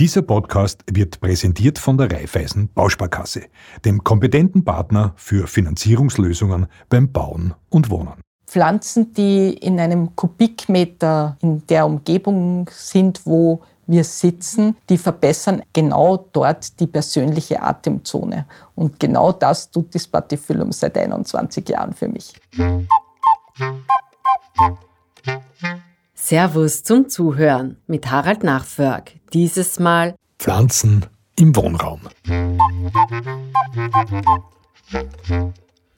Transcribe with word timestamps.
Dieser 0.00 0.22
Podcast 0.22 0.82
wird 0.90 1.20
präsentiert 1.20 1.78
von 1.78 1.96
der 1.96 2.10
Raiffeisen 2.10 2.68
Bausparkasse, 2.74 3.42
dem 3.84 4.02
kompetenten 4.02 4.64
Partner 4.64 5.12
für 5.14 5.46
Finanzierungslösungen 5.46 6.66
beim 6.88 7.12
Bauen 7.12 7.54
und 7.70 7.90
Wohnen. 7.90 8.14
Pflanzen, 8.44 9.14
die 9.14 9.52
in 9.52 9.78
einem 9.78 10.16
Kubikmeter 10.16 11.36
in 11.42 11.64
der 11.68 11.86
Umgebung 11.86 12.68
sind, 12.72 13.24
wo 13.24 13.62
wir 13.86 14.02
sitzen, 14.02 14.76
die 14.88 14.98
verbessern 14.98 15.62
genau 15.72 16.26
dort 16.32 16.80
die 16.80 16.88
persönliche 16.88 17.62
Atemzone. 17.62 18.46
Und 18.74 18.98
genau 18.98 19.30
das 19.30 19.70
tut 19.70 19.94
die 19.94 20.00
Spatifilum 20.00 20.72
seit 20.72 20.98
21 20.98 21.68
Jahren 21.68 21.92
für 21.92 22.08
mich. 22.08 22.32
Servus 26.14 26.84
zum 26.84 27.08
Zuhören 27.08 27.76
mit 27.86 28.10
Harald 28.10 28.44
Nachförg. 28.44 29.12
Dieses 29.32 29.78
Mal 29.78 30.14
Pflanzen 30.38 31.04
im 31.38 31.54
Wohnraum. 31.56 32.00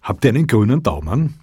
Habt 0.03 0.25
ihr 0.25 0.31
einen 0.31 0.47
grünen 0.47 0.83
Daumen? 0.83 1.35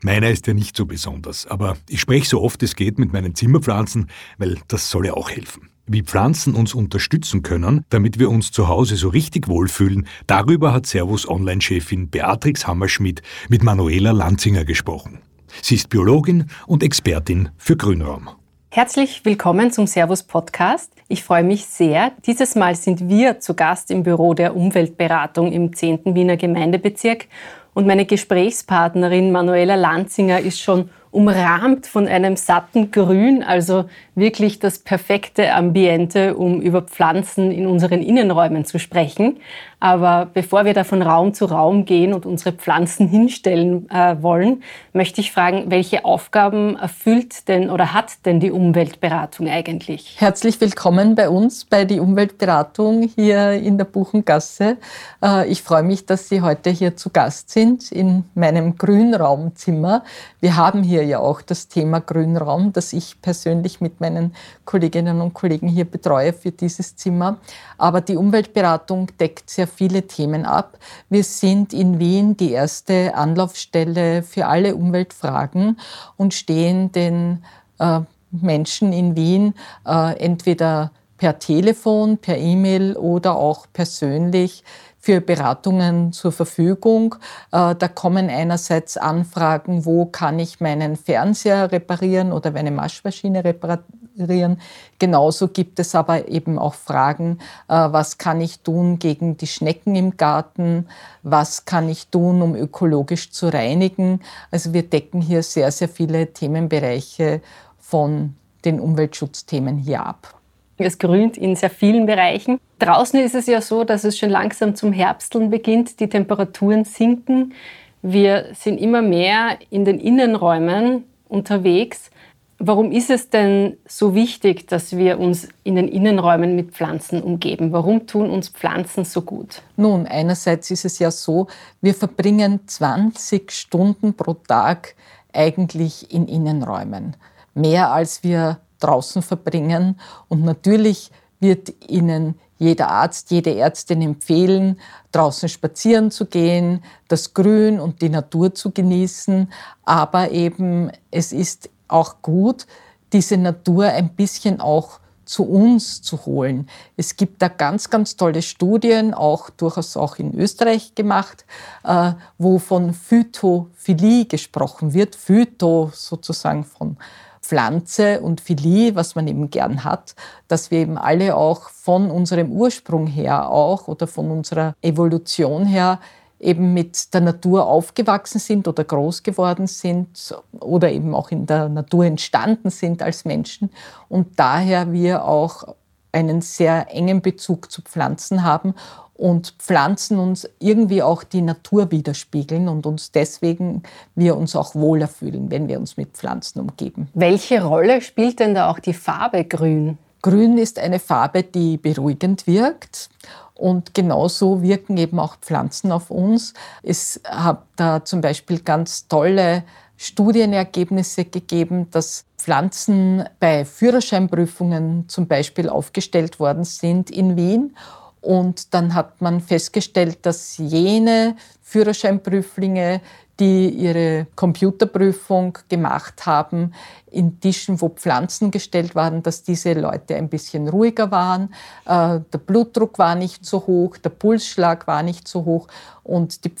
Meiner 0.00 0.30
ist 0.30 0.46
ja 0.48 0.54
nicht 0.54 0.76
so 0.76 0.86
besonders, 0.86 1.46
aber 1.46 1.76
ich 1.88 2.00
spreche 2.00 2.26
so 2.26 2.42
oft 2.42 2.62
es 2.62 2.74
geht 2.74 2.98
mit 2.98 3.12
meinen 3.12 3.34
Zimmerpflanzen, 3.36 4.08
weil 4.38 4.58
das 4.66 4.90
soll 4.90 5.06
ja 5.06 5.12
auch 5.12 5.30
helfen. 5.30 5.68
Wie 5.86 6.02
Pflanzen 6.02 6.54
uns 6.54 6.74
unterstützen 6.74 7.42
können, 7.42 7.84
damit 7.90 8.18
wir 8.18 8.30
uns 8.30 8.50
zu 8.50 8.66
Hause 8.66 8.96
so 8.96 9.10
richtig 9.10 9.46
wohlfühlen, 9.46 10.08
darüber 10.26 10.72
hat 10.72 10.86
Servus 10.86 11.28
Online-Chefin 11.28 12.08
Beatrix 12.08 12.66
Hammerschmidt 12.66 13.22
mit 13.48 13.62
Manuela 13.62 14.10
Lanzinger 14.10 14.64
gesprochen. 14.64 15.20
Sie 15.60 15.74
ist 15.74 15.90
Biologin 15.90 16.48
und 16.66 16.82
Expertin 16.82 17.50
für 17.58 17.76
Grünraum. 17.76 18.30
Herzlich 18.70 19.24
willkommen 19.24 19.70
zum 19.70 19.86
Servus 19.86 20.22
Podcast. 20.22 20.94
Ich 21.08 21.22
freue 21.22 21.44
mich 21.44 21.66
sehr. 21.66 22.12
Dieses 22.24 22.54
Mal 22.54 22.74
sind 22.74 23.08
wir 23.08 23.38
zu 23.38 23.54
Gast 23.54 23.90
im 23.90 24.02
Büro 24.02 24.32
der 24.32 24.56
Umweltberatung 24.56 25.52
im 25.52 25.74
10. 25.74 26.14
Wiener 26.14 26.38
Gemeindebezirk 26.38 27.26
und 27.74 27.86
meine 27.86 28.06
Gesprächspartnerin 28.06 29.30
Manuela 29.30 29.74
Lanzinger 29.74 30.40
ist 30.40 30.60
schon 30.60 30.88
umrahmt 31.12 31.86
von 31.86 32.08
einem 32.08 32.36
satten 32.36 32.90
Grün, 32.90 33.42
also 33.42 33.84
wirklich 34.14 34.58
das 34.58 34.78
perfekte 34.78 35.52
Ambiente, 35.52 36.34
um 36.34 36.60
über 36.60 36.82
Pflanzen 36.82 37.52
in 37.52 37.66
unseren 37.66 38.00
Innenräumen 38.00 38.64
zu 38.64 38.78
sprechen. 38.78 39.38
Aber 39.78 40.28
bevor 40.32 40.64
wir 40.64 40.74
da 40.74 40.84
von 40.84 41.02
Raum 41.02 41.34
zu 41.34 41.44
Raum 41.44 41.84
gehen 41.84 42.14
und 42.14 42.24
unsere 42.24 42.52
Pflanzen 42.52 43.08
hinstellen 43.08 43.90
äh, 43.90 44.16
wollen, 44.22 44.62
möchte 44.92 45.20
ich 45.20 45.32
fragen, 45.32 45.70
welche 45.70 46.04
Aufgaben 46.04 46.76
erfüllt 46.76 47.48
denn 47.48 47.68
oder 47.68 47.92
hat 47.92 48.24
denn 48.24 48.40
die 48.40 48.50
Umweltberatung 48.50 49.48
eigentlich? 49.48 50.16
Herzlich 50.18 50.60
willkommen 50.60 51.14
bei 51.14 51.28
uns 51.28 51.64
bei 51.64 51.84
die 51.84 52.00
Umweltberatung 52.00 53.10
hier 53.14 53.52
in 53.52 53.76
der 53.76 53.84
Buchengasse. 53.84 54.78
Äh, 55.22 55.48
ich 55.48 55.62
freue 55.62 55.82
mich, 55.82 56.06
dass 56.06 56.28
Sie 56.28 56.40
heute 56.40 56.70
hier 56.70 56.96
zu 56.96 57.10
Gast 57.10 57.50
sind 57.50 57.90
in 57.92 58.24
meinem 58.34 58.76
Grünraumzimmer. 58.76 60.04
Wir 60.40 60.56
haben 60.56 60.82
hier 60.82 61.01
ja 61.02 61.18
auch 61.18 61.42
das 61.42 61.68
Thema 61.68 62.00
Grünraum, 62.00 62.72
das 62.72 62.92
ich 62.92 63.20
persönlich 63.20 63.80
mit 63.80 64.00
meinen 64.00 64.34
Kolleginnen 64.64 65.20
und 65.20 65.34
Kollegen 65.34 65.68
hier 65.68 65.84
betreue 65.84 66.32
für 66.32 66.50
dieses 66.50 66.96
Zimmer. 66.96 67.38
Aber 67.78 68.00
die 68.00 68.16
Umweltberatung 68.16 69.08
deckt 69.18 69.50
sehr 69.50 69.66
viele 69.66 70.06
Themen 70.06 70.46
ab. 70.46 70.78
Wir 71.08 71.24
sind 71.24 71.72
in 71.72 71.98
Wien 71.98 72.36
die 72.36 72.52
erste 72.52 73.14
Anlaufstelle 73.14 74.22
für 74.22 74.46
alle 74.46 74.74
Umweltfragen 74.74 75.78
und 76.16 76.34
stehen 76.34 76.92
den 76.92 77.44
äh, 77.78 78.00
Menschen 78.30 78.92
in 78.92 79.16
Wien 79.16 79.54
äh, 79.86 80.16
entweder 80.18 80.90
per 81.18 81.38
Telefon, 81.38 82.18
per 82.18 82.36
E-Mail 82.36 82.96
oder 82.96 83.36
auch 83.36 83.66
persönlich 83.72 84.64
für 85.04 85.20
Beratungen 85.20 86.12
zur 86.12 86.30
Verfügung. 86.30 87.16
Äh, 87.50 87.74
da 87.74 87.88
kommen 87.88 88.30
einerseits 88.30 88.96
Anfragen, 88.96 89.84
wo 89.84 90.06
kann 90.06 90.38
ich 90.38 90.60
meinen 90.60 90.94
Fernseher 90.94 91.72
reparieren 91.72 92.32
oder 92.32 92.52
meine 92.52 92.70
Maschmaschine 92.70 93.42
reparieren. 93.42 94.60
Genauso 95.00 95.48
gibt 95.48 95.80
es 95.80 95.96
aber 95.96 96.28
eben 96.28 96.56
auch 96.56 96.74
Fragen, 96.74 97.40
äh, 97.66 97.74
was 97.74 98.16
kann 98.16 98.40
ich 98.40 98.60
tun 98.60 99.00
gegen 99.00 99.36
die 99.36 99.48
Schnecken 99.48 99.96
im 99.96 100.16
Garten, 100.16 100.86
was 101.24 101.64
kann 101.64 101.88
ich 101.88 102.06
tun, 102.06 102.40
um 102.40 102.54
ökologisch 102.54 103.32
zu 103.32 103.48
reinigen. 103.48 104.20
Also 104.52 104.72
wir 104.72 104.84
decken 104.84 105.20
hier 105.20 105.42
sehr, 105.42 105.72
sehr 105.72 105.88
viele 105.88 106.32
Themenbereiche 106.32 107.40
von 107.80 108.36
den 108.64 108.78
Umweltschutzthemen 108.78 109.78
hier 109.78 110.06
ab. 110.06 110.41
Es 110.78 110.98
grünt 110.98 111.36
in 111.36 111.54
sehr 111.54 111.70
vielen 111.70 112.06
Bereichen. 112.06 112.58
Draußen 112.78 113.20
ist 113.20 113.34
es 113.34 113.46
ja 113.46 113.60
so, 113.60 113.84
dass 113.84 114.04
es 114.04 114.18
schon 114.18 114.30
langsam 114.30 114.74
zum 114.74 114.92
Herbsteln 114.92 115.50
beginnt. 115.50 116.00
Die 116.00 116.08
Temperaturen 116.08 116.84
sinken. 116.84 117.54
Wir 118.02 118.46
sind 118.54 118.78
immer 118.78 119.02
mehr 119.02 119.58
in 119.70 119.84
den 119.84 120.00
Innenräumen 120.00 121.04
unterwegs. 121.28 122.10
Warum 122.58 122.92
ist 122.92 123.10
es 123.10 123.28
denn 123.28 123.76
so 123.86 124.14
wichtig, 124.14 124.68
dass 124.68 124.96
wir 124.96 125.18
uns 125.18 125.48
in 125.64 125.74
den 125.74 125.88
Innenräumen 125.88 126.54
mit 126.54 126.70
Pflanzen 126.70 127.20
umgeben? 127.20 127.72
Warum 127.72 128.06
tun 128.06 128.30
uns 128.30 128.48
Pflanzen 128.48 129.04
so 129.04 129.22
gut? 129.22 129.62
Nun, 129.76 130.06
einerseits 130.06 130.70
ist 130.70 130.84
es 130.84 131.00
ja 131.00 131.10
so, 131.10 131.48
wir 131.80 131.92
verbringen 131.92 132.60
20 132.66 133.50
Stunden 133.50 134.14
pro 134.14 134.34
Tag 134.34 134.94
eigentlich 135.32 136.12
in 136.12 136.28
Innenräumen. 136.28 137.16
Mehr 137.54 137.90
als 137.90 138.22
wir 138.22 138.58
draußen 138.82 139.22
verbringen. 139.22 139.98
Und 140.28 140.44
natürlich 140.44 141.10
wird 141.40 141.72
Ihnen 141.88 142.34
jeder 142.58 142.88
Arzt, 142.88 143.32
jede 143.32 143.56
Ärztin 143.56 144.00
empfehlen, 144.02 144.78
draußen 145.10 145.48
spazieren 145.48 146.12
zu 146.12 146.26
gehen, 146.26 146.84
das 147.08 147.34
Grün 147.34 147.80
und 147.80 148.00
die 148.02 148.08
Natur 148.08 148.54
zu 148.54 148.70
genießen. 148.70 149.52
Aber 149.84 150.30
eben, 150.30 150.92
es 151.10 151.32
ist 151.32 151.70
auch 151.88 152.22
gut, 152.22 152.66
diese 153.12 153.36
Natur 153.36 153.86
ein 153.86 154.10
bisschen 154.10 154.60
auch 154.60 155.00
zu 155.24 155.44
uns 155.44 156.02
zu 156.02 156.24
holen. 156.26 156.68
Es 156.96 157.16
gibt 157.16 157.42
da 157.42 157.48
ganz, 157.48 157.90
ganz 157.90 158.16
tolle 158.16 158.42
Studien, 158.42 159.14
auch 159.14 159.50
durchaus 159.50 159.96
auch 159.96 160.16
in 160.16 160.34
Österreich 160.38 160.94
gemacht, 160.94 161.44
äh, 161.84 162.12
wo 162.38 162.58
von 162.58 162.92
Phytophilie 162.92 164.26
gesprochen 164.26 164.94
wird. 164.94 165.16
Phyto 165.16 165.90
sozusagen 165.94 166.64
von 166.64 166.96
Pflanze 167.42 168.20
und 168.20 168.40
Philie, 168.40 168.94
was 168.94 169.14
man 169.14 169.26
eben 169.26 169.50
gern 169.50 169.84
hat, 169.84 170.14
dass 170.48 170.70
wir 170.70 170.78
eben 170.78 170.96
alle 170.96 171.36
auch 171.36 171.68
von 171.68 172.10
unserem 172.10 172.52
Ursprung 172.52 173.06
her 173.06 173.50
auch 173.50 173.88
oder 173.88 174.06
von 174.06 174.30
unserer 174.30 174.74
Evolution 174.80 175.66
her 175.66 175.98
eben 176.38 176.74
mit 176.74 177.14
der 177.14 177.20
Natur 177.20 177.66
aufgewachsen 177.66 178.38
sind 178.38 178.66
oder 178.66 178.84
groß 178.84 179.22
geworden 179.22 179.66
sind 179.66 180.34
oder 180.60 180.90
eben 180.90 181.14
auch 181.14 181.30
in 181.30 181.46
der 181.46 181.68
Natur 181.68 182.04
entstanden 182.04 182.70
sind 182.70 183.02
als 183.02 183.24
Menschen. 183.24 183.70
Und 184.08 184.38
daher 184.38 184.92
wir 184.92 185.24
auch 185.24 185.74
einen 186.12 186.42
sehr 186.42 186.86
engen 186.90 187.22
Bezug 187.22 187.70
zu 187.70 187.82
Pflanzen 187.82 188.44
haben 188.44 188.74
und 189.14 189.54
Pflanzen 189.58 190.18
uns 190.18 190.48
irgendwie 190.58 191.02
auch 191.02 191.22
die 191.22 191.42
Natur 191.42 191.90
widerspiegeln 191.90 192.68
und 192.68 192.86
uns 192.86 193.12
deswegen 193.12 193.82
wir 194.14 194.36
uns 194.36 194.56
auch 194.56 194.74
wohler 194.74 195.08
fühlen, 195.08 195.50
wenn 195.50 195.68
wir 195.68 195.78
uns 195.78 195.96
mit 195.96 196.16
Pflanzen 196.16 196.60
umgeben. 196.60 197.08
Welche 197.14 197.62
Rolle 197.62 198.00
spielt 198.00 198.40
denn 198.40 198.54
da 198.54 198.70
auch 198.70 198.78
die 198.78 198.94
Farbe 198.94 199.44
Grün? 199.44 199.98
Grün 200.22 200.56
ist 200.56 200.78
eine 200.78 200.98
Farbe, 200.98 201.42
die 201.42 201.76
beruhigend 201.76 202.46
wirkt. 202.46 203.10
Und 203.54 203.94
genauso 203.94 204.62
wirken 204.62 204.96
eben 204.96 205.20
auch 205.20 205.36
Pflanzen 205.36 205.92
auf 205.92 206.10
uns. 206.10 206.54
Es 206.82 207.20
hat 207.24 207.62
da 207.76 208.04
zum 208.04 208.20
Beispiel 208.20 208.60
ganz 208.60 209.06
tolle 209.06 209.62
Studienergebnisse 210.02 211.24
gegeben, 211.24 211.88
dass 211.92 212.24
Pflanzen 212.36 213.24
bei 213.38 213.64
Führerscheinprüfungen 213.64 215.08
zum 215.08 215.28
Beispiel 215.28 215.68
aufgestellt 215.68 216.40
worden 216.40 216.64
sind 216.64 217.08
in 217.08 217.36
Wien. 217.36 217.76
Und 218.20 218.74
dann 218.74 218.94
hat 218.94 219.20
man 219.20 219.40
festgestellt, 219.40 220.18
dass 220.22 220.56
jene 220.56 221.36
Führerscheinprüflinge, 221.60 223.00
die 223.40 223.70
ihre 223.70 224.26
Computerprüfung 224.36 225.58
gemacht 225.68 226.26
haben, 226.26 226.72
in 227.10 227.40
Tischen, 227.40 227.80
wo 227.80 227.88
Pflanzen 227.88 228.50
gestellt 228.50 228.94
waren, 228.94 229.22
dass 229.22 229.42
diese 229.42 229.74
Leute 229.74 230.16
ein 230.16 230.28
bisschen 230.28 230.68
ruhiger 230.68 231.10
waren. 231.10 231.52
Äh, 231.84 232.20
der 232.32 232.38
Blutdruck 232.38 232.98
war 232.98 233.14
nicht 233.14 233.44
so 233.44 233.66
hoch, 233.66 233.96
der 233.98 234.10
Pulsschlag 234.10 234.86
war 234.86 235.02
nicht 235.02 235.28
so 235.28 235.44
hoch 235.44 235.68
und 236.02 236.44
die, 236.44 236.52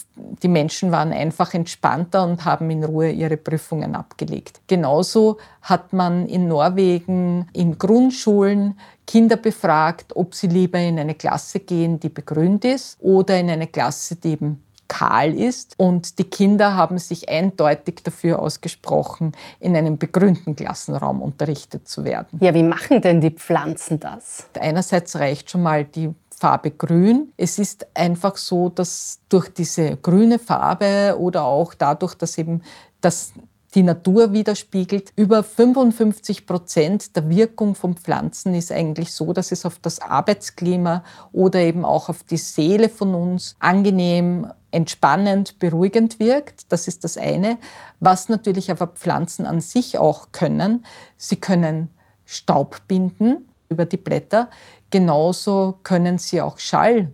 die 0.42 0.48
Menschen 0.48 0.92
waren 0.92 1.12
einfach 1.12 1.54
entspannter 1.54 2.24
und 2.24 2.44
haben 2.44 2.70
in 2.70 2.84
Ruhe 2.84 3.10
ihre 3.10 3.36
Prüfungen 3.36 3.94
abgelegt. 3.94 4.60
Genauso 4.66 5.38
hat 5.62 5.92
man 5.92 6.26
in 6.26 6.48
Norwegen 6.48 7.48
in 7.52 7.78
Grundschulen 7.78 8.78
Kinder 9.06 9.36
befragt, 9.36 10.14
ob 10.14 10.34
sie 10.34 10.46
lieber 10.46 10.78
in 10.78 10.98
eine 10.98 11.14
Klasse 11.14 11.60
gehen, 11.60 11.98
die 11.98 12.08
begrünt 12.08 12.64
ist 12.64 12.98
oder 13.00 13.38
in 13.38 13.50
eine 13.50 13.66
Klasse, 13.66 14.16
die 14.16 14.32
eben 14.32 14.62
kahl 14.88 15.34
ist. 15.34 15.74
Und 15.78 16.18
die 16.18 16.24
Kinder 16.24 16.76
haben 16.76 16.98
sich 16.98 17.28
eindeutig 17.28 18.02
dafür 18.04 18.40
ausgesprochen, 18.40 19.32
in 19.60 19.76
einem 19.76 19.98
begrünten 19.98 20.56
Klassenraum 20.56 21.22
unterrichtet 21.22 21.88
zu 21.88 22.04
werden. 22.04 22.38
Ja, 22.40 22.54
wie 22.54 22.62
machen 22.62 23.00
denn 23.00 23.20
die 23.20 23.30
Pflanzen 23.30 24.00
das? 24.00 24.46
Einerseits 24.58 25.16
reicht 25.16 25.50
schon 25.50 25.62
mal 25.62 25.84
die 25.84 26.14
Farbe 26.42 26.72
grün. 26.72 27.32
Es 27.36 27.58
ist 27.58 27.86
einfach 27.94 28.36
so, 28.36 28.68
dass 28.68 29.20
durch 29.28 29.48
diese 29.48 29.96
grüne 29.96 30.38
Farbe 30.38 31.16
oder 31.18 31.44
auch 31.44 31.72
dadurch, 31.72 32.14
dass 32.14 32.36
eben 32.36 32.62
das 33.00 33.32
die 33.74 33.82
Natur 33.82 34.32
widerspiegelt. 34.32 35.12
Über 35.16 35.42
55 35.42 36.46
Prozent 36.46 37.16
der 37.16 37.28
Wirkung 37.30 37.74
von 37.74 37.94
Pflanzen 37.94 38.54
ist 38.54 38.70
eigentlich 38.70 39.12
so, 39.12 39.32
dass 39.32 39.52
es 39.52 39.64
auf 39.64 39.78
das 39.78 40.00
Arbeitsklima 40.00 41.04
oder 41.32 41.60
eben 41.60 41.84
auch 41.84 42.08
auf 42.08 42.22
die 42.24 42.36
Seele 42.36 42.88
von 42.88 43.14
uns 43.14 43.56
angenehm, 43.58 44.46
entspannend, 44.72 45.58
beruhigend 45.58 46.18
wirkt. 46.18 46.72
Das 46.72 46.88
ist 46.88 47.04
das 47.04 47.16
eine. 47.16 47.58
Was 48.00 48.28
natürlich 48.28 48.70
aber 48.70 48.88
Pflanzen 48.88 49.46
an 49.46 49.60
sich 49.60 49.98
auch 49.98 50.32
können, 50.32 50.84
sie 51.16 51.36
können 51.36 51.90
Staub 52.24 52.80
binden 52.88 53.48
über 53.68 53.84
die 53.84 53.96
Blätter. 53.96 54.50
Genauso 54.90 55.78
können 55.82 56.18
sie 56.18 56.40
auch 56.40 56.58
Schall 56.58 57.12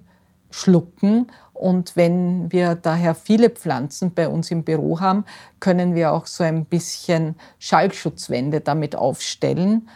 schlucken 0.50 1.26
und 1.58 1.96
wenn 1.96 2.52
wir 2.52 2.76
daher 2.76 3.16
viele 3.16 3.50
Pflanzen 3.50 4.14
bei 4.14 4.28
uns 4.28 4.50
im 4.52 4.62
Büro 4.62 5.00
haben, 5.00 5.24
können 5.58 5.96
wir 5.96 6.12
auch 6.12 6.26
so 6.26 6.44
ein 6.44 6.64
bisschen 6.64 7.34
Schallschutzwände 7.58 8.60
damit 8.60 8.94
aufstellen. 8.94 9.88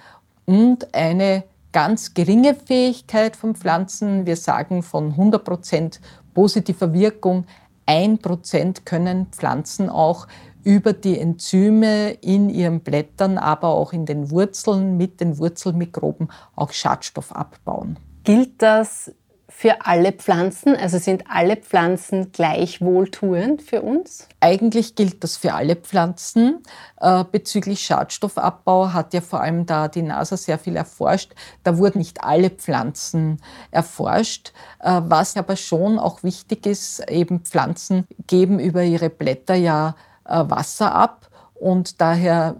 Und 0.44 0.92
eine 0.92 1.44
ganz 1.72 2.14
geringe 2.14 2.54
Fähigkeit 2.54 3.36
von 3.36 3.54
Pflanzen, 3.54 4.26
wir 4.26 4.36
sagen 4.36 4.82
von 4.82 5.12
100 5.12 5.44
Prozent 5.44 6.00
positiver 6.34 6.92
Wirkung, 6.92 7.46
1 7.86 8.20
Prozent 8.20 8.86
können 8.86 9.26
Pflanzen 9.32 9.88
auch 9.88 10.28
über 10.64 10.92
die 10.92 11.18
Enzyme 11.18 12.12
in 12.20 12.48
ihren 12.48 12.80
Blättern, 12.80 13.38
aber 13.38 13.68
auch 13.68 13.92
in 13.92 14.06
den 14.06 14.30
Wurzeln 14.30 14.96
mit 14.96 15.20
den 15.20 15.38
Wurzelmikroben 15.38 16.30
auch 16.54 16.72
Schadstoff 16.72 17.32
abbauen. 17.32 17.98
Gilt 18.22 18.62
das 18.62 19.12
für 19.62 19.86
alle 19.86 20.10
Pflanzen? 20.10 20.74
Also 20.74 20.98
sind 20.98 21.22
alle 21.28 21.54
Pflanzen 21.54 22.32
gleich 22.32 22.80
wohltuend 22.80 23.62
für 23.62 23.82
uns? 23.82 24.26
Eigentlich 24.40 24.96
gilt 24.96 25.22
das 25.22 25.36
für 25.36 25.54
alle 25.54 25.76
Pflanzen. 25.76 26.64
Äh, 27.00 27.22
bezüglich 27.30 27.78
Schadstoffabbau 27.82 28.92
hat 28.92 29.14
ja 29.14 29.20
vor 29.20 29.40
allem 29.40 29.64
da 29.64 29.86
die 29.86 30.02
NASA 30.02 30.36
sehr 30.36 30.58
viel 30.58 30.74
erforscht. 30.74 31.32
Da 31.62 31.78
wurden 31.78 31.98
nicht 31.98 32.24
alle 32.24 32.50
Pflanzen 32.50 33.40
erforscht. 33.70 34.52
Äh, 34.80 35.00
was 35.04 35.36
aber 35.36 35.54
schon 35.54 36.00
auch 36.00 36.24
wichtig 36.24 36.66
ist, 36.66 37.08
eben 37.08 37.44
Pflanzen 37.44 38.08
geben 38.26 38.58
über 38.58 38.82
ihre 38.82 39.10
Blätter 39.10 39.54
ja 39.54 39.94
äh, 40.24 40.42
Wasser 40.48 40.92
ab 40.92 41.30
und 41.54 42.00
daher 42.00 42.56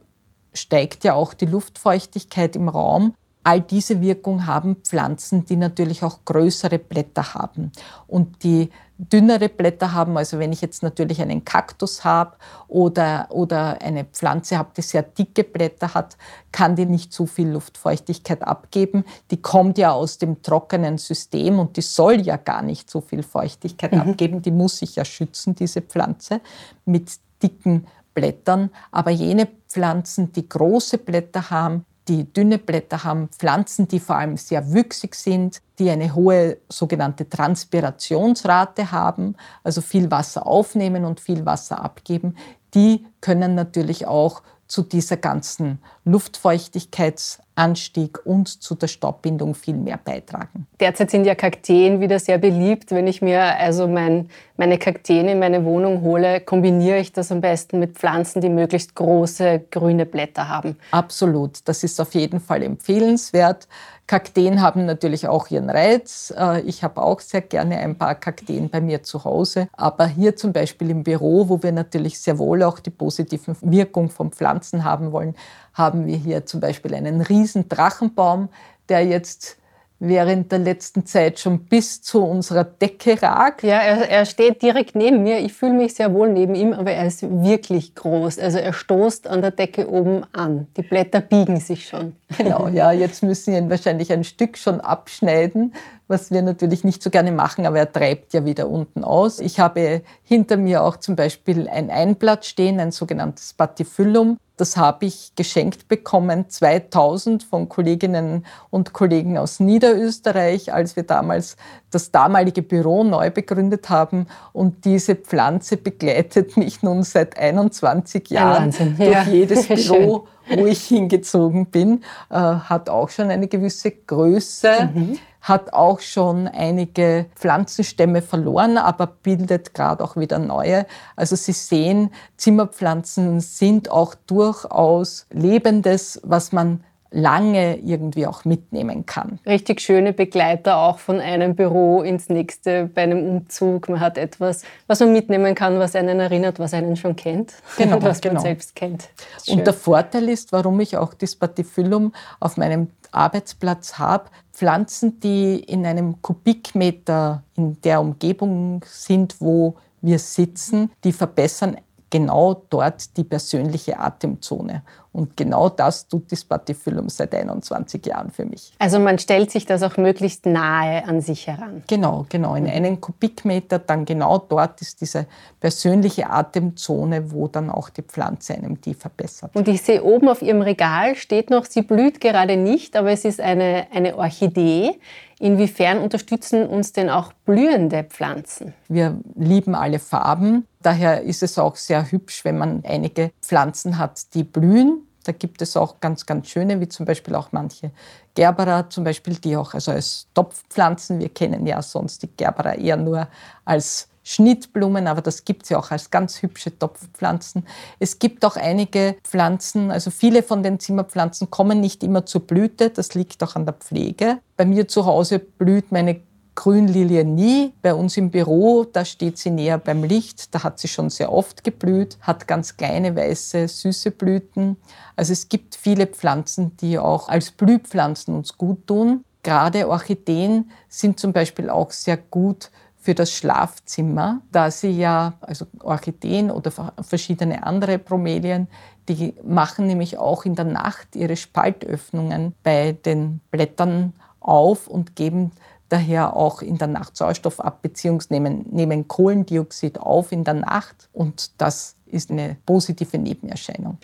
steigt 0.54 1.02
ja 1.02 1.14
auch 1.14 1.34
die 1.34 1.46
Luftfeuchtigkeit 1.46 2.54
im 2.54 2.68
Raum. 2.68 3.14
All 3.44 3.60
diese 3.60 4.00
Wirkung 4.00 4.46
haben 4.46 4.76
Pflanzen, 4.76 5.44
die 5.44 5.56
natürlich 5.56 6.02
auch 6.02 6.24
größere 6.24 6.78
Blätter 6.78 7.34
haben. 7.34 7.72
Und 8.06 8.44
die 8.44 8.70
dünnere 8.98 9.48
Blätter 9.48 9.92
haben, 9.92 10.16
also 10.16 10.38
wenn 10.38 10.52
ich 10.52 10.60
jetzt 10.60 10.82
natürlich 10.82 11.20
einen 11.20 11.44
Kaktus 11.44 12.04
habe 12.04 12.36
oder, 12.68 13.26
oder 13.30 13.82
eine 13.82 14.04
Pflanze 14.04 14.58
habe, 14.58 14.70
die 14.76 14.82
sehr 14.82 15.02
dicke 15.02 15.44
Blätter 15.44 15.94
hat, 15.94 16.16
kann 16.52 16.76
die 16.76 16.86
nicht 16.86 17.12
so 17.12 17.26
viel 17.26 17.48
Luftfeuchtigkeit 17.48 18.42
abgeben. 18.42 19.04
Die 19.30 19.42
kommt 19.42 19.78
ja 19.78 19.92
aus 19.92 20.18
dem 20.18 20.42
trockenen 20.42 20.98
System 20.98 21.58
und 21.58 21.76
die 21.76 21.82
soll 21.82 22.20
ja 22.20 22.36
gar 22.36 22.62
nicht 22.62 22.90
so 22.90 23.00
viel 23.00 23.22
Feuchtigkeit 23.22 23.92
mhm. 23.92 24.00
abgeben. 24.00 24.42
Die 24.42 24.52
muss 24.52 24.78
sich 24.78 24.96
ja 24.96 25.04
schützen, 25.04 25.54
diese 25.54 25.82
Pflanze, 25.82 26.40
mit 26.84 27.10
dicken 27.42 27.86
Blättern. 28.14 28.70
Aber 28.90 29.10
jene 29.10 29.48
Pflanzen, 29.68 30.32
die 30.32 30.48
große 30.48 30.98
Blätter 30.98 31.50
haben, 31.50 31.84
die 32.08 32.32
dünne 32.32 32.58
Blätter 32.58 33.04
haben, 33.04 33.28
Pflanzen, 33.28 33.86
die 33.88 34.00
vor 34.00 34.16
allem 34.16 34.36
sehr 34.36 34.72
wüchsig 34.72 35.14
sind, 35.14 35.60
die 35.78 35.90
eine 35.90 36.14
hohe 36.14 36.58
sogenannte 36.68 37.28
Transpirationsrate 37.28 38.90
haben, 38.90 39.36
also 39.62 39.80
viel 39.80 40.10
Wasser 40.10 40.46
aufnehmen 40.46 41.04
und 41.04 41.20
viel 41.20 41.46
Wasser 41.46 41.82
abgeben, 41.82 42.36
die 42.74 43.06
können 43.20 43.54
natürlich 43.54 44.06
auch 44.06 44.42
zu 44.72 44.82
dieser 44.82 45.18
ganzen 45.18 45.78
Luftfeuchtigkeitsanstieg 46.06 48.24
und 48.24 48.48
zu 48.48 48.74
der 48.74 48.86
Staubbindung 48.86 49.54
viel 49.54 49.76
mehr 49.76 50.00
beitragen. 50.02 50.66
Derzeit 50.80 51.10
sind 51.10 51.26
ja 51.26 51.34
Kakteen 51.34 52.00
wieder 52.00 52.18
sehr 52.18 52.38
beliebt. 52.38 52.90
Wenn 52.90 53.06
ich 53.06 53.20
mir 53.20 53.58
also 53.58 53.86
mein, 53.86 54.30
meine 54.56 54.78
Kakteen 54.78 55.28
in 55.28 55.38
meine 55.38 55.66
Wohnung 55.66 56.00
hole, 56.00 56.40
kombiniere 56.40 57.00
ich 57.00 57.12
das 57.12 57.30
am 57.30 57.42
besten 57.42 57.80
mit 57.80 57.98
Pflanzen, 57.98 58.40
die 58.40 58.48
möglichst 58.48 58.94
große 58.94 59.62
grüne 59.70 60.06
Blätter 60.06 60.48
haben. 60.48 60.78
Absolut, 60.90 61.68
das 61.68 61.84
ist 61.84 62.00
auf 62.00 62.14
jeden 62.14 62.40
Fall 62.40 62.62
empfehlenswert. 62.62 63.68
Kakteen 64.12 64.60
haben 64.60 64.84
natürlich 64.84 65.26
auch 65.26 65.48
ihren 65.48 65.70
Reiz. 65.70 66.34
Äh, 66.36 66.60
ich 66.60 66.84
habe 66.84 67.00
auch 67.00 67.20
sehr 67.20 67.40
gerne 67.40 67.78
ein 67.78 67.96
paar 67.96 68.14
Kakteen 68.14 68.68
bei 68.68 68.82
mir 68.82 69.02
zu 69.02 69.24
Hause. 69.24 69.68
Aber 69.72 70.06
hier 70.06 70.36
zum 70.36 70.52
Beispiel 70.52 70.90
im 70.90 71.02
Büro, 71.02 71.48
wo 71.48 71.62
wir 71.62 71.72
natürlich 71.72 72.20
sehr 72.20 72.36
wohl 72.36 72.62
auch 72.62 72.78
die 72.78 72.90
positiven 72.90 73.56
Wirkung 73.62 74.10
von 74.10 74.30
Pflanzen 74.30 74.84
haben 74.84 75.12
wollen, 75.12 75.34
haben 75.72 76.04
wir 76.04 76.18
hier 76.18 76.44
zum 76.44 76.60
Beispiel 76.60 76.94
einen 76.94 77.22
riesen 77.22 77.70
Drachenbaum, 77.70 78.50
der 78.90 79.06
jetzt 79.06 79.56
während 80.04 80.50
der 80.50 80.58
letzten 80.58 81.06
Zeit 81.06 81.38
schon 81.38 81.60
bis 81.60 82.02
zu 82.02 82.24
unserer 82.24 82.64
Decke 82.64 83.22
ragt. 83.22 83.62
Ja, 83.62 83.78
er, 83.78 84.08
er 84.10 84.26
steht 84.26 84.60
direkt 84.60 84.96
neben 84.96 85.22
mir. 85.22 85.38
Ich 85.38 85.52
fühle 85.52 85.74
mich 85.74 85.94
sehr 85.94 86.12
wohl 86.12 86.28
neben 86.28 86.56
ihm, 86.56 86.72
aber 86.72 86.90
er 86.90 87.06
ist 87.06 87.22
wirklich 87.22 87.94
groß. 87.94 88.40
Also 88.40 88.58
er 88.58 88.72
stoßt 88.72 89.28
an 89.28 89.42
der 89.42 89.52
Decke 89.52 89.88
oben 89.88 90.24
an. 90.32 90.66
Die 90.76 90.82
Blätter 90.82 91.20
biegen 91.20 91.60
sich 91.60 91.86
schon. 91.88 92.16
Genau, 92.36 92.66
ja, 92.66 92.90
jetzt 92.90 93.22
müssen 93.22 93.52
wir 93.52 93.60
ihn 93.60 93.70
wahrscheinlich 93.70 94.12
ein 94.12 94.24
Stück 94.24 94.58
schon 94.58 94.80
abschneiden, 94.80 95.72
was 96.12 96.30
wir 96.30 96.42
natürlich 96.42 96.84
nicht 96.84 97.02
so 97.02 97.10
gerne 97.10 97.32
machen, 97.32 97.66
aber 97.66 97.78
er 97.78 97.90
treibt 97.90 98.34
ja 98.34 98.44
wieder 98.44 98.68
unten 98.68 99.02
aus. 99.02 99.40
Ich 99.40 99.58
habe 99.58 100.02
hinter 100.22 100.58
mir 100.58 100.84
auch 100.84 100.98
zum 100.98 101.16
Beispiel 101.16 101.68
ein 101.68 101.90
Einblatt 101.90 102.44
stehen, 102.44 102.78
ein 102.78 102.92
sogenanntes 102.92 103.54
Patifyllum. 103.54 104.38
Das 104.58 104.76
habe 104.76 105.06
ich 105.06 105.32
geschenkt 105.34 105.88
bekommen 105.88 106.50
2000 106.50 107.42
von 107.42 107.70
Kolleginnen 107.70 108.44
und 108.68 108.92
Kollegen 108.92 109.38
aus 109.38 109.58
Niederösterreich, 109.58 110.72
als 110.72 110.94
wir 110.94 111.04
damals 111.04 111.56
das 111.90 112.10
damalige 112.10 112.62
Büro 112.62 113.02
neu 113.02 113.30
begründet 113.30 113.88
haben. 113.88 114.26
Und 114.52 114.84
diese 114.84 115.16
Pflanze 115.16 115.78
begleitet 115.78 116.58
mich 116.58 116.82
nun 116.82 117.02
seit 117.02 117.38
21 117.38 118.28
Jahren 118.28 118.66
Wahnsinn. 118.66 118.96
durch 118.98 119.10
ja. 119.10 119.22
jedes 119.24 119.66
Büro, 119.88 120.28
wo 120.48 120.66
ich 120.66 120.84
hingezogen 120.84 121.66
bin. 121.66 122.02
Äh, 122.30 122.36
hat 122.36 122.88
auch 122.90 123.08
schon 123.08 123.30
eine 123.30 123.48
gewisse 123.48 123.90
Größe. 123.90 124.90
Mhm 124.94 125.18
hat 125.42 125.72
auch 125.72 126.00
schon 126.00 126.46
einige 126.46 127.26
Pflanzenstämme 127.34 128.22
verloren, 128.22 128.78
aber 128.78 129.08
bildet 129.08 129.74
gerade 129.74 130.02
auch 130.02 130.16
wieder 130.16 130.38
neue. 130.38 130.86
Also 131.16 131.34
Sie 131.36 131.52
sehen, 131.52 132.10
Zimmerpflanzen 132.36 133.40
sind 133.40 133.90
auch 133.90 134.14
durchaus 134.14 135.26
Lebendes, 135.30 136.20
was 136.22 136.52
man 136.52 136.84
lange 137.12 137.76
irgendwie 137.76 138.26
auch 138.26 138.44
mitnehmen 138.44 139.06
kann. 139.06 139.38
Richtig 139.46 139.80
schöne 139.80 140.12
Begleiter 140.12 140.78
auch 140.78 140.98
von 140.98 141.20
einem 141.20 141.54
Büro 141.54 142.02
ins 142.02 142.28
nächste 142.28 142.86
bei 142.86 143.02
einem 143.02 143.26
Umzug. 143.26 143.88
Man 143.88 144.00
hat 144.00 144.18
etwas, 144.18 144.62
was 144.86 145.00
man 145.00 145.12
mitnehmen 145.12 145.54
kann, 145.54 145.78
was 145.78 145.94
einen 145.94 146.20
erinnert, 146.20 146.58
was 146.58 146.74
einen 146.74 146.96
schon 146.96 147.14
kennt, 147.14 147.54
genau, 147.76 148.02
was 148.02 148.20
genau. 148.20 148.34
man 148.34 148.42
selbst 148.42 148.74
kennt. 148.74 149.08
Und 149.48 149.66
der 149.66 149.74
Vorteil 149.74 150.28
ist, 150.28 150.52
warum 150.52 150.80
ich 150.80 150.96
auch 150.96 151.14
das 151.14 151.32
Spatifyllum 151.32 152.12
auf 152.40 152.56
meinem 152.56 152.88
Arbeitsplatz 153.12 153.98
habe, 153.98 154.24
Pflanzen, 154.52 155.20
die 155.20 155.58
in 155.58 155.86
einem 155.86 156.20
Kubikmeter 156.22 157.42
in 157.56 157.80
der 157.82 158.00
Umgebung 158.00 158.84
sind, 158.86 159.40
wo 159.40 159.74
wir 160.00 160.18
sitzen, 160.18 160.90
die 161.04 161.12
verbessern 161.12 161.76
genau 162.10 162.62
dort 162.68 163.16
die 163.16 163.24
persönliche 163.24 163.98
Atemzone. 163.98 164.82
Und 165.12 165.36
genau 165.36 165.68
das 165.68 166.08
tut 166.08 166.30
die 166.30 166.36
Spatifyllum 166.36 167.10
seit 167.10 167.34
21 167.34 168.04
Jahren 168.06 168.30
für 168.30 168.46
mich. 168.46 168.72
Also 168.78 168.98
man 168.98 169.18
stellt 169.18 169.50
sich 169.50 169.66
das 169.66 169.82
auch 169.82 169.98
möglichst 169.98 170.46
nahe 170.46 171.04
an 171.06 171.20
sich 171.20 171.46
heran. 171.46 171.82
Genau, 171.86 172.24
genau. 172.30 172.54
In 172.54 172.66
einen 172.66 173.00
Kubikmeter, 173.00 173.78
dann 173.78 174.06
genau 174.06 174.38
dort 174.38 174.80
ist 174.80 175.02
diese 175.02 175.26
persönliche 175.60 176.30
Atemzone, 176.30 177.30
wo 177.30 177.46
dann 177.46 177.68
auch 177.68 177.90
die 177.90 178.02
Pflanze 178.02 178.54
einem 178.54 178.80
die 178.80 178.94
verbessert. 178.94 179.54
Und 179.54 179.68
ich 179.68 179.82
sehe 179.82 180.02
oben 180.02 180.28
auf 180.28 180.40
Ihrem 180.40 180.62
Regal 180.62 181.14
steht 181.14 181.50
noch, 181.50 181.66
sie 181.66 181.82
blüht 181.82 182.20
gerade 182.20 182.56
nicht, 182.56 182.96
aber 182.96 183.10
es 183.10 183.26
ist 183.26 183.40
eine, 183.40 183.88
eine 183.92 184.16
Orchidee. 184.16 184.98
Inwiefern 185.38 185.98
unterstützen 185.98 186.66
uns 186.66 186.92
denn 186.92 187.10
auch 187.10 187.32
blühende 187.44 188.04
Pflanzen? 188.04 188.74
Wir 188.88 189.18
lieben 189.34 189.74
alle 189.74 189.98
Farben. 189.98 190.66
Daher 190.82 191.22
ist 191.22 191.42
es 191.42 191.58
auch 191.58 191.76
sehr 191.76 192.10
hübsch, 192.10 192.44
wenn 192.44 192.58
man 192.58 192.82
einige 192.84 193.30
Pflanzen 193.40 193.98
hat, 193.98 194.34
die 194.34 194.44
blühen. 194.44 195.06
Da 195.24 195.32
gibt 195.32 195.62
es 195.62 195.76
auch 195.76 196.00
ganz, 196.00 196.26
ganz 196.26 196.48
schöne, 196.48 196.80
wie 196.80 196.88
zum 196.88 197.06
Beispiel 197.06 197.34
auch 197.36 197.52
manche 197.52 197.92
Gerbera, 198.34 198.90
zum 198.90 199.04
Beispiel, 199.04 199.36
die 199.36 199.56
auch 199.56 199.74
also 199.74 199.92
als 199.92 200.26
Topfpflanzen, 200.34 201.20
wir 201.20 201.28
kennen 201.28 201.66
ja 201.66 201.80
sonst 201.80 202.22
die 202.22 202.30
Gerbera 202.36 202.74
eher 202.74 202.96
nur 202.96 203.28
als 203.64 204.08
Schnittblumen, 204.24 205.06
aber 205.06 205.20
das 205.20 205.44
gibt 205.44 205.64
es 205.64 205.70
ja 205.70 205.78
auch 205.78 205.90
als 205.90 206.10
ganz 206.10 206.42
hübsche 206.42 206.76
Topfpflanzen. 206.76 207.66
Es 207.98 208.18
gibt 208.18 208.44
auch 208.44 208.56
einige 208.56 209.16
Pflanzen, 209.24 209.90
also 209.90 210.10
viele 210.10 210.42
von 210.42 210.62
den 210.62 210.78
Zimmerpflanzen 210.78 211.50
kommen 211.50 211.80
nicht 211.80 212.02
immer 212.04 212.24
zur 212.24 212.46
Blüte, 212.46 212.90
das 212.90 213.14
liegt 213.14 213.42
auch 213.42 213.56
an 213.56 213.66
der 213.66 213.74
Pflege. 213.74 214.38
Bei 214.56 214.64
mir 214.64 214.86
zu 214.86 215.06
Hause 215.06 215.38
blüht 215.38 215.90
meine 215.90 216.20
Grünlilie 216.54 217.24
nie. 217.24 217.72
Bei 217.82 217.94
uns 217.94 218.16
im 218.16 218.30
Büro, 218.30 218.84
da 218.84 219.04
steht 219.04 219.38
sie 219.38 219.50
näher 219.50 219.78
beim 219.78 220.04
Licht. 220.04 220.54
Da 220.54 220.62
hat 220.62 220.78
sie 220.78 220.88
schon 220.88 221.10
sehr 221.10 221.32
oft 221.32 221.64
geblüht, 221.64 222.18
hat 222.20 222.46
ganz 222.46 222.76
kleine, 222.76 223.16
weiße, 223.16 223.68
süße 223.68 224.10
Blüten. 224.10 224.76
Also 225.16 225.32
es 225.32 225.48
gibt 225.48 225.74
viele 225.74 226.06
Pflanzen, 226.06 226.76
die 226.76 226.98
auch 226.98 227.28
als 227.28 227.50
Blühpflanzen 227.50 228.34
uns 228.34 228.58
gut 228.58 228.86
tun. 228.86 229.24
Gerade 229.42 229.88
Orchideen 229.88 230.70
sind 230.88 231.18
zum 231.18 231.32
Beispiel 231.32 231.68
auch 231.70 231.90
sehr 231.90 232.16
gut 232.16 232.70
für 233.02 233.14
das 233.14 233.32
Schlafzimmer, 233.32 234.42
da 234.52 234.70
sie 234.70 234.90
ja, 234.90 235.32
also 235.40 235.66
Orchideen 235.80 236.52
oder 236.52 236.70
verschiedene 237.02 237.66
andere 237.66 237.98
Bromelien, 237.98 238.68
die 239.08 239.34
machen 239.42 239.88
nämlich 239.88 240.18
auch 240.18 240.44
in 240.44 240.54
der 240.54 240.66
Nacht 240.66 241.16
ihre 241.16 241.34
Spaltöffnungen 241.34 242.54
bei 242.62 242.92
den 242.92 243.40
Blättern 243.50 244.12
auf 244.38 244.86
und 244.86 245.16
geben 245.16 245.50
daher 245.92 246.34
auch 246.34 246.62
in 246.62 246.78
der 246.78 246.88
Nacht 246.88 247.16
Sauerstoff 247.16 247.60
ab, 247.60 247.82
beziehungsweise 247.82 248.32
nehmen, 248.32 248.66
nehmen 248.70 249.08
Kohlendioxid 249.08 249.98
auf 250.00 250.32
in 250.32 250.44
der 250.44 250.54
Nacht 250.54 251.08
und 251.12 251.60
das 251.60 251.96
ist 252.06 252.30
eine 252.30 252.56
positive 252.64 253.18
Nebenerscheinung. 253.18 253.98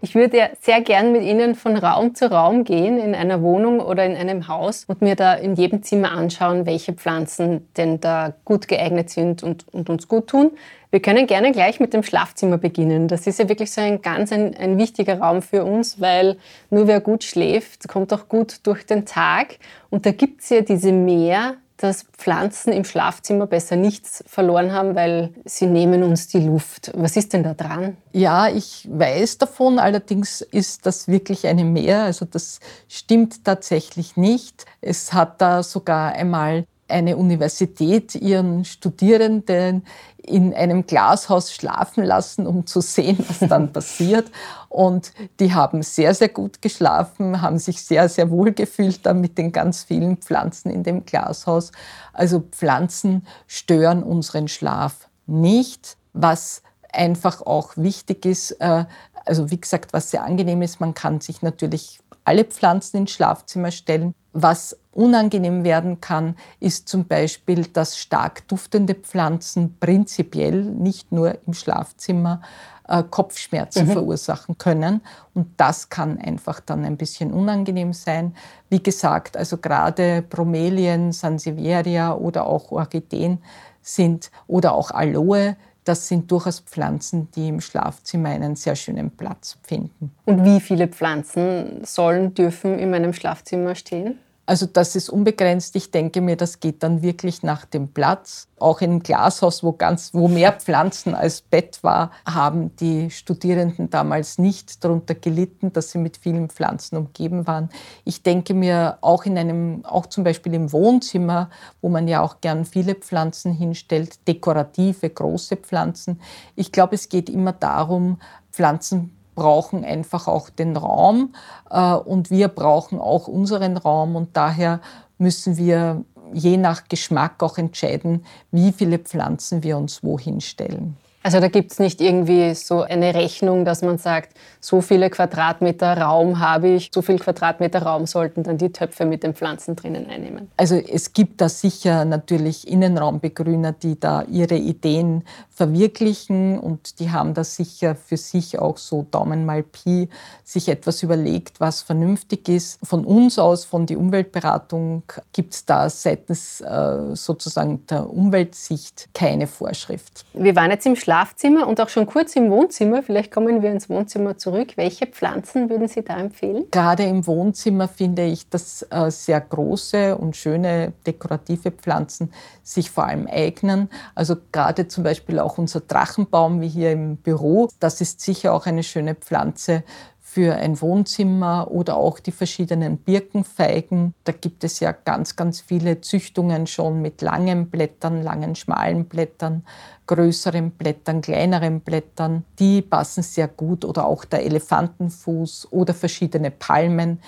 Ich 0.00 0.14
würde 0.14 0.36
ja 0.36 0.48
sehr 0.60 0.80
gern 0.80 1.12
mit 1.12 1.22
Ihnen 1.22 1.54
von 1.54 1.76
Raum 1.76 2.14
zu 2.14 2.30
Raum 2.30 2.64
gehen, 2.64 2.98
in 2.98 3.14
einer 3.14 3.40
Wohnung 3.40 3.80
oder 3.80 4.04
in 4.04 4.16
einem 4.16 4.48
Haus 4.48 4.84
und 4.86 5.00
mir 5.00 5.14
da 5.14 5.34
in 5.34 5.54
jedem 5.54 5.82
Zimmer 5.82 6.12
anschauen, 6.12 6.66
welche 6.66 6.92
Pflanzen 6.92 7.68
denn 7.76 8.00
da 8.00 8.34
gut 8.44 8.68
geeignet 8.68 9.10
sind 9.10 9.42
und, 9.42 9.66
und 9.72 9.88
uns 9.88 10.08
gut 10.08 10.26
tun. 10.26 10.50
Wir 10.90 11.00
können 11.00 11.26
gerne 11.26 11.52
gleich 11.52 11.80
mit 11.80 11.94
dem 11.94 12.02
Schlafzimmer 12.02 12.58
beginnen. 12.58 13.08
Das 13.08 13.26
ist 13.26 13.38
ja 13.38 13.48
wirklich 13.48 13.72
so 13.72 13.80
ein 13.80 14.02
ganz 14.02 14.32
ein, 14.32 14.54
ein 14.56 14.76
wichtiger 14.76 15.18
Raum 15.18 15.40
für 15.40 15.64
uns, 15.64 16.00
weil 16.00 16.36
nur 16.68 16.86
wer 16.86 17.00
gut 17.00 17.24
schläft, 17.24 17.88
kommt 17.88 18.12
auch 18.12 18.28
gut 18.28 18.58
durch 18.64 18.84
den 18.84 19.06
Tag. 19.06 19.58
Und 19.88 20.04
da 20.04 20.12
gibt 20.12 20.42
es 20.42 20.50
ja 20.50 20.60
diese 20.60 20.92
Meer 20.92 21.54
dass 21.82 22.04
Pflanzen 22.16 22.72
im 22.72 22.84
Schlafzimmer 22.84 23.46
besser 23.46 23.74
nichts 23.74 24.22
verloren 24.26 24.72
haben, 24.72 24.94
weil 24.94 25.34
sie 25.44 25.66
nehmen 25.66 26.02
uns 26.04 26.28
die 26.28 26.38
Luft. 26.38 26.92
Was 26.94 27.16
ist 27.16 27.32
denn 27.32 27.42
da 27.42 27.54
dran? 27.54 27.96
Ja, 28.12 28.48
ich 28.48 28.88
weiß 28.90 29.38
davon, 29.38 29.78
allerdings 29.80 30.42
ist 30.42 30.86
das 30.86 31.08
wirklich 31.08 31.46
eine 31.46 31.64
Mehr. 31.64 32.02
Also 32.02 32.24
das 32.24 32.60
stimmt 32.88 33.44
tatsächlich 33.44 34.16
nicht. 34.16 34.64
Es 34.80 35.12
hat 35.12 35.40
da 35.40 35.62
sogar 35.62 36.12
einmal 36.12 36.66
eine 36.92 37.16
Universität 37.16 38.14
ihren 38.14 38.64
Studierenden 38.64 39.84
in 40.18 40.54
einem 40.54 40.86
Glashaus 40.86 41.52
schlafen 41.52 42.04
lassen, 42.04 42.46
um 42.46 42.66
zu 42.66 42.80
sehen, 42.80 43.18
was 43.26 43.48
dann 43.48 43.72
passiert. 43.72 44.30
Und 44.68 45.12
die 45.40 45.52
haben 45.52 45.82
sehr, 45.82 46.14
sehr 46.14 46.28
gut 46.28 46.62
geschlafen, 46.62 47.42
haben 47.42 47.58
sich 47.58 47.82
sehr, 47.82 48.08
sehr 48.08 48.30
wohl 48.30 48.52
gefühlt 48.52 49.04
dann 49.04 49.20
mit 49.20 49.36
den 49.36 49.50
ganz 49.50 49.84
vielen 49.84 50.18
Pflanzen 50.18 50.70
in 50.70 50.84
dem 50.84 51.04
Glashaus. 51.04 51.72
Also 52.12 52.40
Pflanzen 52.40 53.26
stören 53.46 54.02
unseren 54.02 54.46
Schlaf 54.46 55.08
nicht, 55.26 55.96
was 56.12 56.62
einfach 56.92 57.42
auch 57.42 57.76
wichtig 57.76 58.24
ist. 58.24 58.52
Äh, 58.60 58.84
also 59.24 59.50
wie 59.50 59.60
gesagt, 59.60 59.92
was 59.92 60.10
sehr 60.10 60.22
angenehm 60.24 60.62
ist, 60.62 60.80
man 60.80 60.94
kann 60.94 61.20
sich 61.20 61.42
natürlich 61.42 62.00
alle 62.24 62.44
Pflanzen 62.44 62.98
ins 62.98 63.10
Schlafzimmer 63.10 63.70
stellen. 63.70 64.14
Was 64.32 64.76
unangenehm 64.92 65.64
werden 65.64 66.00
kann, 66.00 66.36
ist 66.60 66.88
zum 66.88 67.06
Beispiel, 67.06 67.66
dass 67.66 67.98
stark 67.98 68.46
duftende 68.48 68.94
Pflanzen 68.94 69.76
prinzipiell 69.78 70.62
nicht 70.62 71.12
nur 71.12 71.38
im 71.46 71.54
Schlafzimmer 71.54 72.40
äh, 72.88 73.02
Kopfschmerzen 73.08 73.86
mhm. 73.86 73.92
verursachen 73.92 74.58
können. 74.58 75.00
Und 75.34 75.48
das 75.56 75.88
kann 75.88 76.18
einfach 76.18 76.60
dann 76.60 76.84
ein 76.84 76.96
bisschen 76.96 77.32
unangenehm 77.32 77.92
sein. 77.92 78.34
Wie 78.68 78.82
gesagt, 78.82 79.36
also 79.36 79.58
gerade 79.58 80.22
Bromelien, 80.22 81.12
Sansevieria 81.12 82.14
oder 82.14 82.46
auch 82.46 82.70
Orchideen 82.70 83.38
sind 83.82 84.30
oder 84.46 84.74
auch 84.74 84.90
Aloe 84.90 85.56
das 85.84 86.08
sind 86.08 86.30
durchaus 86.30 86.60
Pflanzen, 86.60 87.28
die 87.34 87.48
im 87.48 87.60
Schlafzimmer 87.60 88.30
einen 88.30 88.56
sehr 88.56 88.76
schönen 88.76 89.10
Platz 89.10 89.58
finden. 89.62 90.12
Und 90.24 90.44
wie 90.44 90.60
viele 90.60 90.88
Pflanzen 90.88 91.84
sollen, 91.84 92.34
dürfen 92.34 92.78
in 92.78 92.90
meinem 92.90 93.12
Schlafzimmer 93.12 93.74
stehen? 93.74 94.18
Also 94.44 94.66
das 94.66 94.96
ist 94.96 95.08
unbegrenzt. 95.08 95.76
Ich 95.76 95.92
denke 95.92 96.20
mir, 96.20 96.36
das 96.36 96.58
geht 96.58 96.82
dann 96.82 97.00
wirklich 97.00 97.44
nach 97.44 97.64
dem 97.64 97.88
Platz. 97.88 98.48
Auch 98.58 98.80
in 98.80 98.90
einem 98.90 99.02
Glashaus, 99.02 99.62
wo, 99.62 99.72
ganz, 99.72 100.12
wo 100.14 100.26
mehr 100.26 100.52
Pflanzen 100.52 101.14
als 101.14 101.42
Bett 101.42 101.78
war, 101.82 102.10
haben 102.26 102.74
die 102.76 103.10
Studierenden 103.10 103.88
damals 103.90 104.38
nicht 104.38 104.82
darunter 104.82 105.14
gelitten, 105.14 105.72
dass 105.72 105.92
sie 105.92 105.98
mit 105.98 106.16
vielen 106.16 106.50
Pflanzen 106.50 106.96
umgeben 106.96 107.46
waren. 107.46 107.70
Ich 108.04 108.24
denke 108.24 108.52
mir, 108.52 108.98
auch 109.00 109.24
in 109.26 109.38
einem, 109.38 109.84
auch 109.84 110.06
zum 110.06 110.24
Beispiel 110.24 110.54
im 110.54 110.72
Wohnzimmer, 110.72 111.48
wo 111.80 111.88
man 111.88 112.08
ja 112.08 112.20
auch 112.20 112.40
gern 112.40 112.64
viele 112.64 112.96
Pflanzen 112.96 113.52
hinstellt, 113.52 114.26
dekorative, 114.26 115.08
große 115.08 115.56
Pflanzen. 115.56 116.20
Ich 116.56 116.72
glaube, 116.72 116.96
es 116.96 117.08
geht 117.08 117.30
immer 117.30 117.52
darum, 117.52 118.18
Pflanzen 118.50 119.16
brauchen 119.34 119.84
einfach 119.84 120.28
auch 120.28 120.50
den 120.50 120.76
Raum 120.76 121.34
äh, 121.70 121.94
und 121.94 122.30
wir 122.30 122.48
brauchen 122.48 123.00
auch 123.00 123.28
unseren 123.28 123.76
Raum 123.76 124.16
und 124.16 124.36
daher 124.36 124.80
müssen 125.18 125.56
wir 125.56 126.04
je 126.32 126.56
nach 126.56 126.88
Geschmack 126.88 127.42
auch 127.42 127.58
entscheiden, 127.58 128.24
wie 128.50 128.72
viele 128.72 128.98
Pflanzen 128.98 129.62
wir 129.62 129.76
uns 129.76 130.02
wohin 130.02 130.40
stellen. 130.40 130.96
Also 131.22 131.38
da 131.38 131.48
gibt 131.48 131.72
es 131.72 131.78
nicht 131.78 132.00
irgendwie 132.00 132.54
so 132.54 132.82
eine 132.82 133.14
Rechnung, 133.14 133.64
dass 133.64 133.82
man 133.82 133.98
sagt, 133.98 134.36
so 134.60 134.80
viele 134.80 135.08
Quadratmeter 135.08 135.96
Raum 135.96 136.40
habe 136.40 136.68
ich, 136.68 136.90
so 136.92 137.00
viel 137.00 137.18
Quadratmeter 137.18 137.82
Raum 137.82 138.06
sollten 138.06 138.42
dann 138.42 138.58
die 138.58 138.70
Töpfe 138.70 139.04
mit 139.04 139.22
den 139.22 139.34
Pflanzen 139.34 139.76
drinnen 139.76 140.08
einnehmen. 140.08 140.50
Also 140.56 140.74
es 140.76 141.12
gibt 141.12 141.40
da 141.40 141.48
sicher 141.48 142.04
natürlich 142.04 142.66
Innenraumbegrüner, 142.66 143.72
die 143.72 144.00
da 144.00 144.22
ihre 144.24 144.56
Ideen 144.56 145.24
verwirklichen 145.50 146.58
und 146.58 146.98
die 146.98 147.12
haben 147.12 147.34
da 147.34 147.44
sicher 147.44 147.94
für 147.94 148.16
sich 148.16 148.58
auch 148.58 148.78
so 148.78 149.06
Daumen 149.10 149.46
mal 149.46 149.62
Pi 149.62 150.08
sich 150.44 150.68
etwas 150.68 151.02
überlegt, 151.02 151.60
was 151.60 151.82
vernünftig 151.82 152.48
ist. 152.48 152.78
Von 152.82 153.04
uns 153.04 153.38
aus, 153.38 153.64
von 153.64 153.86
der 153.86 153.98
Umweltberatung, 153.98 155.04
gibt 155.32 155.54
es 155.54 155.64
da 155.64 155.88
seitens 155.88 156.60
äh, 156.60 157.14
sozusagen 157.14 157.86
der 157.86 158.10
Umweltsicht 158.10 159.08
keine 159.14 159.46
Vorschrift. 159.46 160.24
Wir 160.34 160.56
waren 160.56 160.70
jetzt 160.70 160.86
im 160.86 160.96
Schlag 160.96 161.11
Schlafzimmer 161.12 161.68
und 161.68 161.78
auch 161.78 161.90
schon 161.90 162.06
kurz 162.06 162.34
im 162.36 162.50
Wohnzimmer. 162.50 163.02
Vielleicht 163.02 163.30
kommen 163.30 163.60
wir 163.60 163.70
ins 163.70 163.90
Wohnzimmer 163.90 164.38
zurück. 164.38 164.68
Welche 164.76 165.06
Pflanzen 165.06 165.68
würden 165.68 165.86
Sie 165.86 166.02
da 166.02 166.16
empfehlen? 166.16 166.64
Gerade 166.70 167.02
im 167.02 167.26
Wohnzimmer 167.26 167.86
finde 167.86 168.24
ich, 168.24 168.48
dass 168.48 168.86
äh, 168.88 169.10
sehr 169.10 169.38
große 169.42 170.16
und 170.16 170.36
schöne 170.36 170.94
dekorative 171.06 171.70
Pflanzen 171.70 172.32
sich 172.62 172.90
vor 172.90 173.04
allem 173.04 173.26
eignen. 173.26 173.90
Also 174.14 174.36
gerade 174.52 174.88
zum 174.88 175.04
Beispiel 175.04 175.38
auch 175.38 175.58
unser 175.58 175.80
Drachenbaum 175.80 176.62
wie 176.62 176.68
hier 176.68 176.92
im 176.92 177.16
Büro. 177.18 177.68
Das 177.78 178.00
ist 178.00 178.22
sicher 178.22 178.54
auch 178.54 178.64
eine 178.64 178.82
schöne 178.82 179.14
Pflanze 179.14 179.84
für 180.32 180.54
ein 180.54 180.80
Wohnzimmer 180.80 181.70
oder 181.70 181.98
auch 181.98 182.18
die 182.18 182.32
verschiedenen 182.32 182.96
Birkenfeigen. 182.96 184.14
Da 184.24 184.32
gibt 184.32 184.64
es 184.64 184.80
ja 184.80 184.92
ganz, 184.92 185.36
ganz 185.36 185.60
viele 185.60 186.00
Züchtungen 186.00 186.66
schon 186.66 187.02
mit 187.02 187.20
langen 187.20 187.68
Blättern, 187.68 188.22
langen, 188.22 188.54
schmalen 188.54 189.04
Blättern, 189.04 189.62
größeren 190.06 190.70
Blättern, 190.70 191.20
kleineren 191.20 191.80
Blättern. 191.80 192.46
Die 192.58 192.80
passen 192.80 193.22
sehr 193.22 193.46
gut 193.46 193.84
oder 193.84 194.06
auch 194.06 194.24
der 194.24 194.46
Elefantenfuß 194.46 195.68
oder 195.70 195.92
verschiedene 195.92 196.50
Palmen 196.50 197.20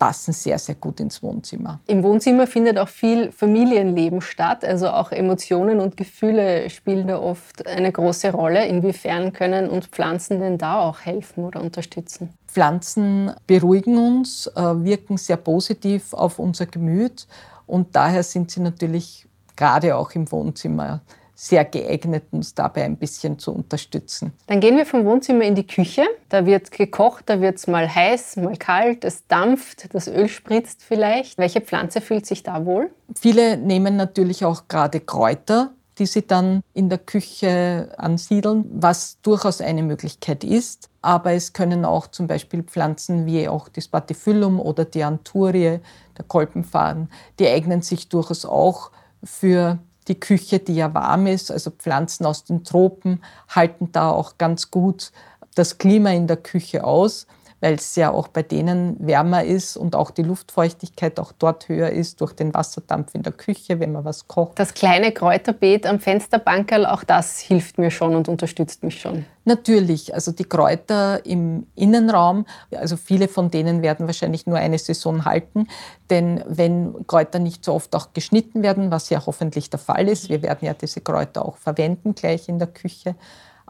passen 0.00 0.32
sehr, 0.32 0.58
sehr 0.58 0.74
gut 0.74 0.98
ins 0.98 1.22
Wohnzimmer. 1.22 1.78
Im 1.86 2.02
Wohnzimmer 2.02 2.46
findet 2.46 2.78
auch 2.78 2.88
viel 2.88 3.30
Familienleben 3.30 4.22
statt, 4.22 4.64
also 4.64 4.88
auch 4.88 5.12
Emotionen 5.12 5.78
und 5.78 5.96
Gefühle 5.96 6.70
spielen 6.70 7.06
da 7.06 7.20
oft 7.20 7.66
eine 7.66 7.92
große 7.92 8.32
Rolle. 8.32 8.66
Inwiefern 8.66 9.32
können 9.32 9.68
uns 9.68 9.86
Pflanzen 9.86 10.40
denn 10.40 10.56
da 10.56 10.80
auch 10.80 11.00
helfen 11.00 11.44
oder 11.44 11.60
unterstützen? 11.60 12.30
Pflanzen 12.48 13.32
beruhigen 13.46 13.98
uns, 13.98 14.48
äh, 14.48 14.60
wirken 14.60 15.18
sehr 15.18 15.36
positiv 15.36 16.14
auf 16.14 16.38
unser 16.38 16.64
Gemüt 16.66 17.28
und 17.66 17.94
daher 17.94 18.22
sind 18.22 18.50
sie 18.50 18.60
natürlich 18.60 19.28
gerade 19.54 19.94
auch 19.94 20.12
im 20.12 20.32
Wohnzimmer 20.32 21.02
sehr 21.40 21.64
geeignet, 21.64 22.24
uns 22.32 22.54
dabei 22.54 22.84
ein 22.84 22.98
bisschen 22.98 23.38
zu 23.38 23.54
unterstützen. 23.54 24.34
Dann 24.46 24.60
gehen 24.60 24.76
wir 24.76 24.84
vom 24.84 25.06
Wohnzimmer 25.06 25.44
in 25.44 25.54
die 25.54 25.66
Küche. 25.66 26.04
Da 26.28 26.44
wird 26.44 26.70
gekocht, 26.70 27.30
da 27.30 27.40
wird 27.40 27.56
es 27.56 27.66
mal 27.66 27.92
heiß, 27.92 28.36
mal 28.36 28.58
kalt, 28.58 29.06
es 29.06 29.26
dampft, 29.26 29.94
das 29.94 30.06
Öl 30.06 30.28
spritzt 30.28 30.82
vielleicht. 30.82 31.38
Welche 31.38 31.62
Pflanze 31.62 32.02
fühlt 32.02 32.26
sich 32.26 32.42
da 32.42 32.66
wohl? 32.66 32.90
Viele 33.18 33.56
nehmen 33.56 33.96
natürlich 33.96 34.44
auch 34.44 34.68
gerade 34.68 35.00
Kräuter, 35.00 35.72
die 35.98 36.04
sie 36.04 36.26
dann 36.26 36.62
in 36.74 36.90
der 36.90 36.98
Küche 36.98 37.94
ansiedeln, 37.96 38.66
was 38.74 39.18
durchaus 39.22 39.62
eine 39.62 39.82
Möglichkeit 39.82 40.44
ist. 40.44 40.90
Aber 41.00 41.32
es 41.32 41.54
können 41.54 41.86
auch 41.86 42.08
zum 42.08 42.26
Beispiel 42.26 42.62
Pflanzen 42.64 43.24
wie 43.24 43.48
auch 43.48 43.70
die 43.70 43.80
Spatifyllum 43.80 44.60
oder 44.60 44.84
die 44.84 45.04
Anturie, 45.04 45.78
der 46.18 46.24
Kolpenfaden, 46.28 47.08
die 47.38 47.48
eignen 47.48 47.80
sich 47.80 48.10
durchaus 48.10 48.44
auch 48.44 48.90
für 49.24 49.78
die 50.10 50.20
Küche, 50.20 50.58
die 50.58 50.74
ja 50.74 50.92
warm 50.92 51.26
ist. 51.26 51.50
Also 51.50 51.70
Pflanzen 51.70 52.26
aus 52.26 52.44
den 52.44 52.64
Tropen 52.64 53.22
halten 53.48 53.90
da 53.92 54.10
auch 54.10 54.36
ganz 54.36 54.70
gut 54.70 55.12
das 55.54 55.78
Klima 55.78 56.10
in 56.10 56.26
der 56.26 56.36
Küche 56.36 56.84
aus 56.84 57.26
weil 57.60 57.74
es 57.74 57.94
ja 57.96 58.10
auch 58.10 58.28
bei 58.28 58.42
denen 58.42 58.96
wärmer 58.98 59.44
ist 59.44 59.76
und 59.76 59.94
auch 59.94 60.10
die 60.10 60.22
Luftfeuchtigkeit 60.22 61.20
auch 61.20 61.32
dort 61.32 61.68
höher 61.68 61.90
ist 61.90 62.20
durch 62.20 62.32
den 62.32 62.54
Wasserdampf 62.54 63.14
in 63.14 63.22
der 63.22 63.32
Küche, 63.32 63.80
wenn 63.80 63.92
man 63.92 64.04
was 64.04 64.28
kocht. 64.28 64.58
Das 64.58 64.74
kleine 64.74 65.12
Kräuterbeet 65.12 65.86
am 65.86 66.00
Fensterbankerl, 66.00 66.86
auch 66.86 67.04
das 67.04 67.38
hilft 67.38 67.78
mir 67.78 67.90
schon 67.90 68.16
und 68.16 68.28
unterstützt 68.28 68.82
mich 68.82 69.00
schon. 69.00 69.26
Natürlich, 69.44 70.14
also 70.14 70.32
die 70.32 70.44
Kräuter 70.44 71.24
im 71.24 71.66
Innenraum, 71.74 72.46
also 72.74 72.96
viele 72.96 73.26
von 73.26 73.50
denen 73.50 73.82
werden 73.82 74.06
wahrscheinlich 74.06 74.46
nur 74.46 74.58
eine 74.58 74.78
Saison 74.78 75.24
halten, 75.24 75.66
denn 76.08 76.44
wenn 76.46 77.06
Kräuter 77.06 77.38
nicht 77.38 77.64
so 77.64 77.74
oft 77.74 77.94
auch 77.96 78.12
geschnitten 78.12 78.62
werden, 78.62 78.90
was 78.90 79.10
ja 79.10 79.24
hoffentlich 79.24 79.70
der 79.70 79.78
Fall 79.78 80.08
ist, 80.08 80.28
wir 80.28 80.42
werden 80.42 80.66
ja 80.66 80.74
diese 80.74 81.00
Kräuter 81.00 81.44
auch 81.44 81.56
verwenden 81.56 82.14
gleich 82.14 82.48
in 82.48 82.58
der 82.58 82.68
Küche, 82.68 83.16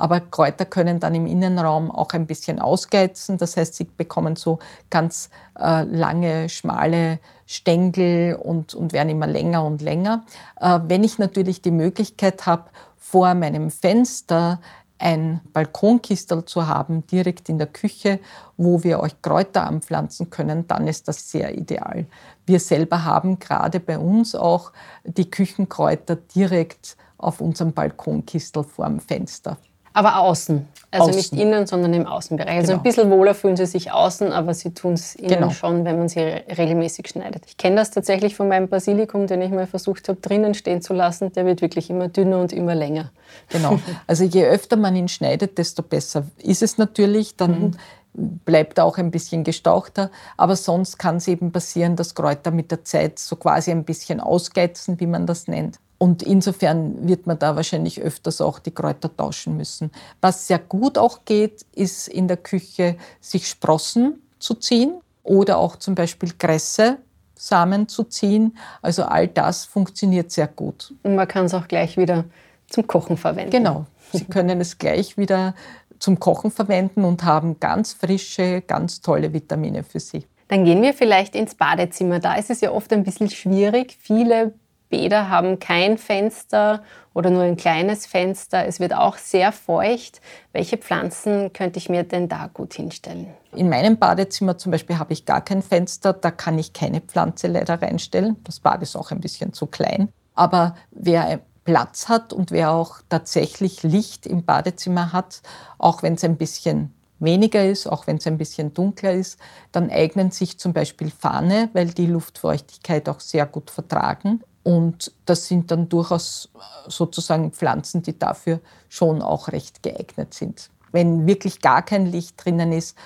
aber 0.01 0.21
Kräuter 0.21 0.65
können 0.65 0.99
dann 0.99 1.15
im 1.15 1.27
Innenraum 1.27 1.91
auch 1.91 2.11
ein 2.13 2.27
bisschen 2.27 2.59
ausgeizen. 2.59 3.39
Das 3.39 3.57
heißt, 3.57 3.75
sie 3.75 3.85
bekommen 3.85 4.37
so 4.37 4.59
ganz 4.89 5.31
äh, 5.59 5.85
lange, 5.85 6.49
schmale 6.49 7.19
Stängel 7.47 8.37
und, 8.37 8.75
und 8.75 8.93
werden 8.93 9.11
immer 9.11 9.27
länger 9.27 9.65
und 9.65 9.83
länger. 9.83 10.25
Äh, 10.61 10.81
wenn 10.85 11.05
ich 11.05 11.19
natürlich 11.19 11.63
die 11.63 11.71
Möglichkeit 11.71 12.47
habe, 12.47 12.65
vor 12.97 13.35
meinem 13.35 13.71
Fenster 13.71 14.61
ein 14.99 15.41
Balkonkistel 15.53 16.45
zu 16.45 16.67
haben, 16.67 17.07
direkt 17.07 17.49
in 17.49 17.59
der 17.59 17.67
Küche, 17.67 18.21
wo 18.57 18.85
wir 18.85 19.01
euch 19.01 19.21
Kräuter 19.23 19.67
anpflanzen 19.67 20.31
können, 20.31 20.67
dann 20.69 20.87
ist 20.87 21.09
das 21.09 21.31
sehr 21.31 21.57
ideal. 21.57 22.07
Wir 22.47 22.61
selber 22.61 23.05
haben 23.05 23.39
gerade 23.39 23.81
bei 23.81 23.99
uns 23.99 24.35
auch 24.35 24.73
die 25.05 25.31
Küchenkräuter 25.31 26.17
direkt 26.17 26.97
auf 27.17 27.41
unserem 27.41 27.73
Balkonkistel 27.73 28.65
vor 28.65 28.87
dem 28.87 29.01
Fenster. 29.01 29.57
Aber 29.93 30.19
außen. 30.19 30.67
Also 30.93 31.05
außen. 31.11 31.17
nicht 31.17 31.33
innen, 31.33 31.67
sondern 31.67 31.95
im 31.95 32.07
Außenbereich. 32.07 32.57
Also 32.57 32.73
genau. 32.73 32.81
ein 32.81 32.83
bisschen 32.83 33.11
wohler 33.11 33.35
fühlen 33.35 33.57
sie 33.57 33.67
sich 33.67 33.93
außen, 33.93 34.33
aber 34.33 34.55
sie 34.55 34.75
tun 34.75 34.95
es 34.95 35.15
innen 35.15 35.29
genau. 35.29 35.51
schon, 35.51 35.85
wenn 35.85 35.99
man 35.99 36.09
sie 36.09 36.21
regelmäßig 36.21 37.09
schneidet. 37.09 37.45
Ich 37.47 37.57
kenne 37.57 37.77
das 37.77 37.93
tatsächlich 37.93 38.35
von 38.35 38.49
meinem 38.49 38.69
Basilikum, 38.69 39.29
den 39.29 39.41
ich 39.41 39.51
mal 39.51 39.69
versucht 39.69 40.09
habe, 40.09 40.21
drinnen 40.21 40.55
stehen 40.55 40.83
zu 40.83 40.93
lassen. 40.93 41.33
Der 41.33 41.47
wird 41.47 41.63
wirklich 41.63 41.91
immer 41.91 42.09
dünner 42.09 42.41
und 42.41 42.53
immer 42.53 42.75
länger. 42.75 43.11
Genau. 43.49 43.79
Also 44.07 44.25
je 44.25 44.45
öfter 44.45 44.77
man 44.77 44.97
ihn 44.97 45.09
schneidet, 45.09 45.59
desto 45.59 45.83
besser 45.83 46.25
ist 46.39 46.63
es 46.63 46.79
natürlich. 46.79 47.37
Dann 47.37 47.75
mhm. 48.15 48.41
bleibt 48.45 48.79
er 48.79 48.85
auch 48.85 48.99
ein 48.99 49.13
bisschen 49.13 49.45
gestauchter. 49.45 50.11
Aber 50.37 50.57
sonst 50.57 50.99
kann 50.99 51.17
es 51.17 51.29
eben 51.29 51.53
passieren, 51.53 51.95
dass 51.95 52.17
Kräuter 52.17 52.51
mit 52.51 52.73
der 52.73 52.85
Zeit 52.85 53.21
so 53.21 53.37
quasi 53.37 53.71
ein 53.71 53.85
bisschen 53.85 54.19
ausgeizen, 54.19 54.99
wie 54.99 55.07
man 55.07 55.27
das 55.27 55.47
nennt. 55.47 55.79
Und 56.03 56.23
insofern 56.23 57.07
wird 57.07 57.27
man 57.27 57.39
da 57.39 57.57
wahrscheinlich 57.57 58.01
öfters 58.01 58.41
auch 58.41 58.59
die 58.59 58.71
Kräuter 58.71 59.15
tauschen 59.15 59.59
müssen. 59.59 59.91
Was 60.23 60.47
sehr 60.47 60.59
gut 60.59 60.97
auch 60.97 61.27
geht, 61.27 61.67
ist 61.75 62.09
in 62.09 62.27
der 62.27 62.39
Küche 62.39 62.97
sich 63.21 63.47
Sprossen 63.47 64.23
zu 64.39 64.55
ziehen 64.55 64.95
oder 65.25 65.59
auch 65.59 65.77
zum 65.77 65.95
Beispiel 65.95 66.33
Kresse, 66.39 66.97
Samen 67.35 67.87
zu 67.87 68.05
ziehen. 68.05 68.57
Also 68.81 69.03
all 69.03 69.29
das 69.29 69.67
funktioniert 69.67 70.31
sehr 70.31 70.49
gut. 70.49 70.95
Und 71.03 71.17
man 71.17 71.29
kann 71.29 71.45
es 71.45 71.53
auch 71.53 71.69
gleich 71.69 71.99
wieder 71.99 72.25
zum 72.67 72.87
Kochen 72.87 73.19
verwenden. 73.19 73.51
Genau. 73.51 73.85
Sie 74.11 74.25
können 74.31 74.59
es 74.63 74.79
gleich 74.79 75.19
wieder 75.19 75.55
zum 75.99 76.19
Kochen 76.19 76.51
verwenden 76.51 77.05
und 77.05 77.25
haben 77.25 77.61
ganz 77.61 77.93
frische, 77.93 78.63
ganz 78.63 79.03
tolle 79.03 79.35
Vitamine 79.35 79.83
für 79.83 80.01
Sie. 80.01 80.25
Dann 80.49 80.65
gehen 80.65 80.81
wir 80.81 80.95
vielleicht 80.95 81.35
ins 81.35 81.55
Badezimmer. 81.55 82.21
Da 82.21 82.37
ist 82.37 82.49
es 82.49 82.63
ja 82.63 82.73
oft 82.73 82.91
ein 82.95 83.05
bisschen 83.05 83.29
schwierig. 83.29 83.99
Viele 84.01 84.55
Bäder 84.91 85.31
haben 85.31 85.59
kein 85.59 85.97
Fenster 85.97 86.83
oder 87.15 87.31
nur 87.31 87.43
ein 87.43 87.57
kleines 87.57 88.07
Fenster. 88.07 88.67
Es 88.67 88.81
wird 88.81 88.93
auch 88.93 89.17
sehr 89.17 89.53
feucht. 89.53 90.21
Welche 90.53 90.77
Pflanzen 90.77 91.53
könnte 91.53 91.79
ich 91.79 91.89
mir 91.89 92.03
denn 92.03 92.29
da 92.29 92.51
gut 92.53 92.75
hinstellen? 92.75 93.29
In 93.55 93.69
meinem 93.69 93.99
Badezimmer 93.99 94.59
zum 94.59 94.73
Beispiel 94.73 94.99
habe 94.99 95.13
ich 95.13 95.25
gar 95.25 95.41
kein 95.41 95.63
Fenster. 95.63 96.13
Da 96.13 96.31
kann 96.31 96.59
ich 96.59 96.73
keine 96.73 97.01
Pflanze 97.01 97.47
leider 97.47 97.81
reinstellen. 97.81 98.37
Das 98.45 98.61
Bad 98.61 98.83
ist 98.83 98.97
auch 98.97 99.13
ein 99.13 99.21
bisschen 99.21 99.53
zu 99.53 99.67
klein. 99.67 100.13
Aber 100.35 100.75
wer 100.91 101.41
Platz 101.65 102.09
hat 102.09 102.33
und 102.33 102.51
wer 102.51 102.73
auch 102.73 102.99
tatsächlich 103.09 103.83
Licht 103.83 104.27
im 104.27 104.45
Badezimmer 104.45 105.13
hat, 105.13 105.43
auch 105.79 106.03
wenn 106.03 106.15
es 106.15 106.25
ein 106.25 106.37
bisschen 106.37 106.93
weniger 107.21 107.65
ist, 107.65 107.87
auch 107.87 108.07
wenn 108.07 108.17
es 108.17 108.27
ein 108.27 108.39
bisschen 108.39 108.75
dunkler 108.75 109.13
ist, 109.13 109.39
dann 109.73 109.91
eignen 109.91 110.31
sich 110.31 110.59
zum 110.59 110.73
Beispiel 110.73 111.11
Fahne, 111.11 111.69
weil 111.75 111.89
die 111.89 112.07
Luftfeuchtigkeit 112.07 113.09
auch 113.09 113.21
sehr 113.21 113.47
gut 113.47 113.71
vertragen. 113.71 114.43
Und 114.63 115.13
das 115.25 115.47
sind 115.47 115.71
dann 115.71 115.89
durchaus 115.89 116.51
äh, 116.55 116.91
sozusagen 116.91 117.53
Pflanzen, 117.53 118.03
die 118.03 118.19
dafür 118.19 118.61
schon 118.89 119.23
auch 119.23 119.49
recht 119.49 119.83
geeignet 119.83 120.35
sind. 120.35 120.71
Wenn 120.93 121.27
wirklich 121.27 121.61
gar 121.61 121.83
kein 121.83 122.07
Licht 122.07 122.45
drinnen 122.45 122.73
ist 122.73 122.97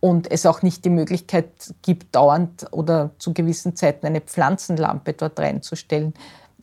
und 0.00 0.30
es 0.30 0.46
auch 0.46 0.62
nicht 0.62 0.84
die 0.84 0.90
Möglichkeit 0.90 1.74
gibt, 1.82 2.14
dauernd 2.14 2.66
oder 2.72 3.10
zu 3.18 3.32
gewissen 3.32 3.76
Zeiten 3.76 4.06
eine 4.06 4.20
Pflanzenlampe 4.20 5.12
dort 5.12 5.38
reinzustellen, 5.38 6.14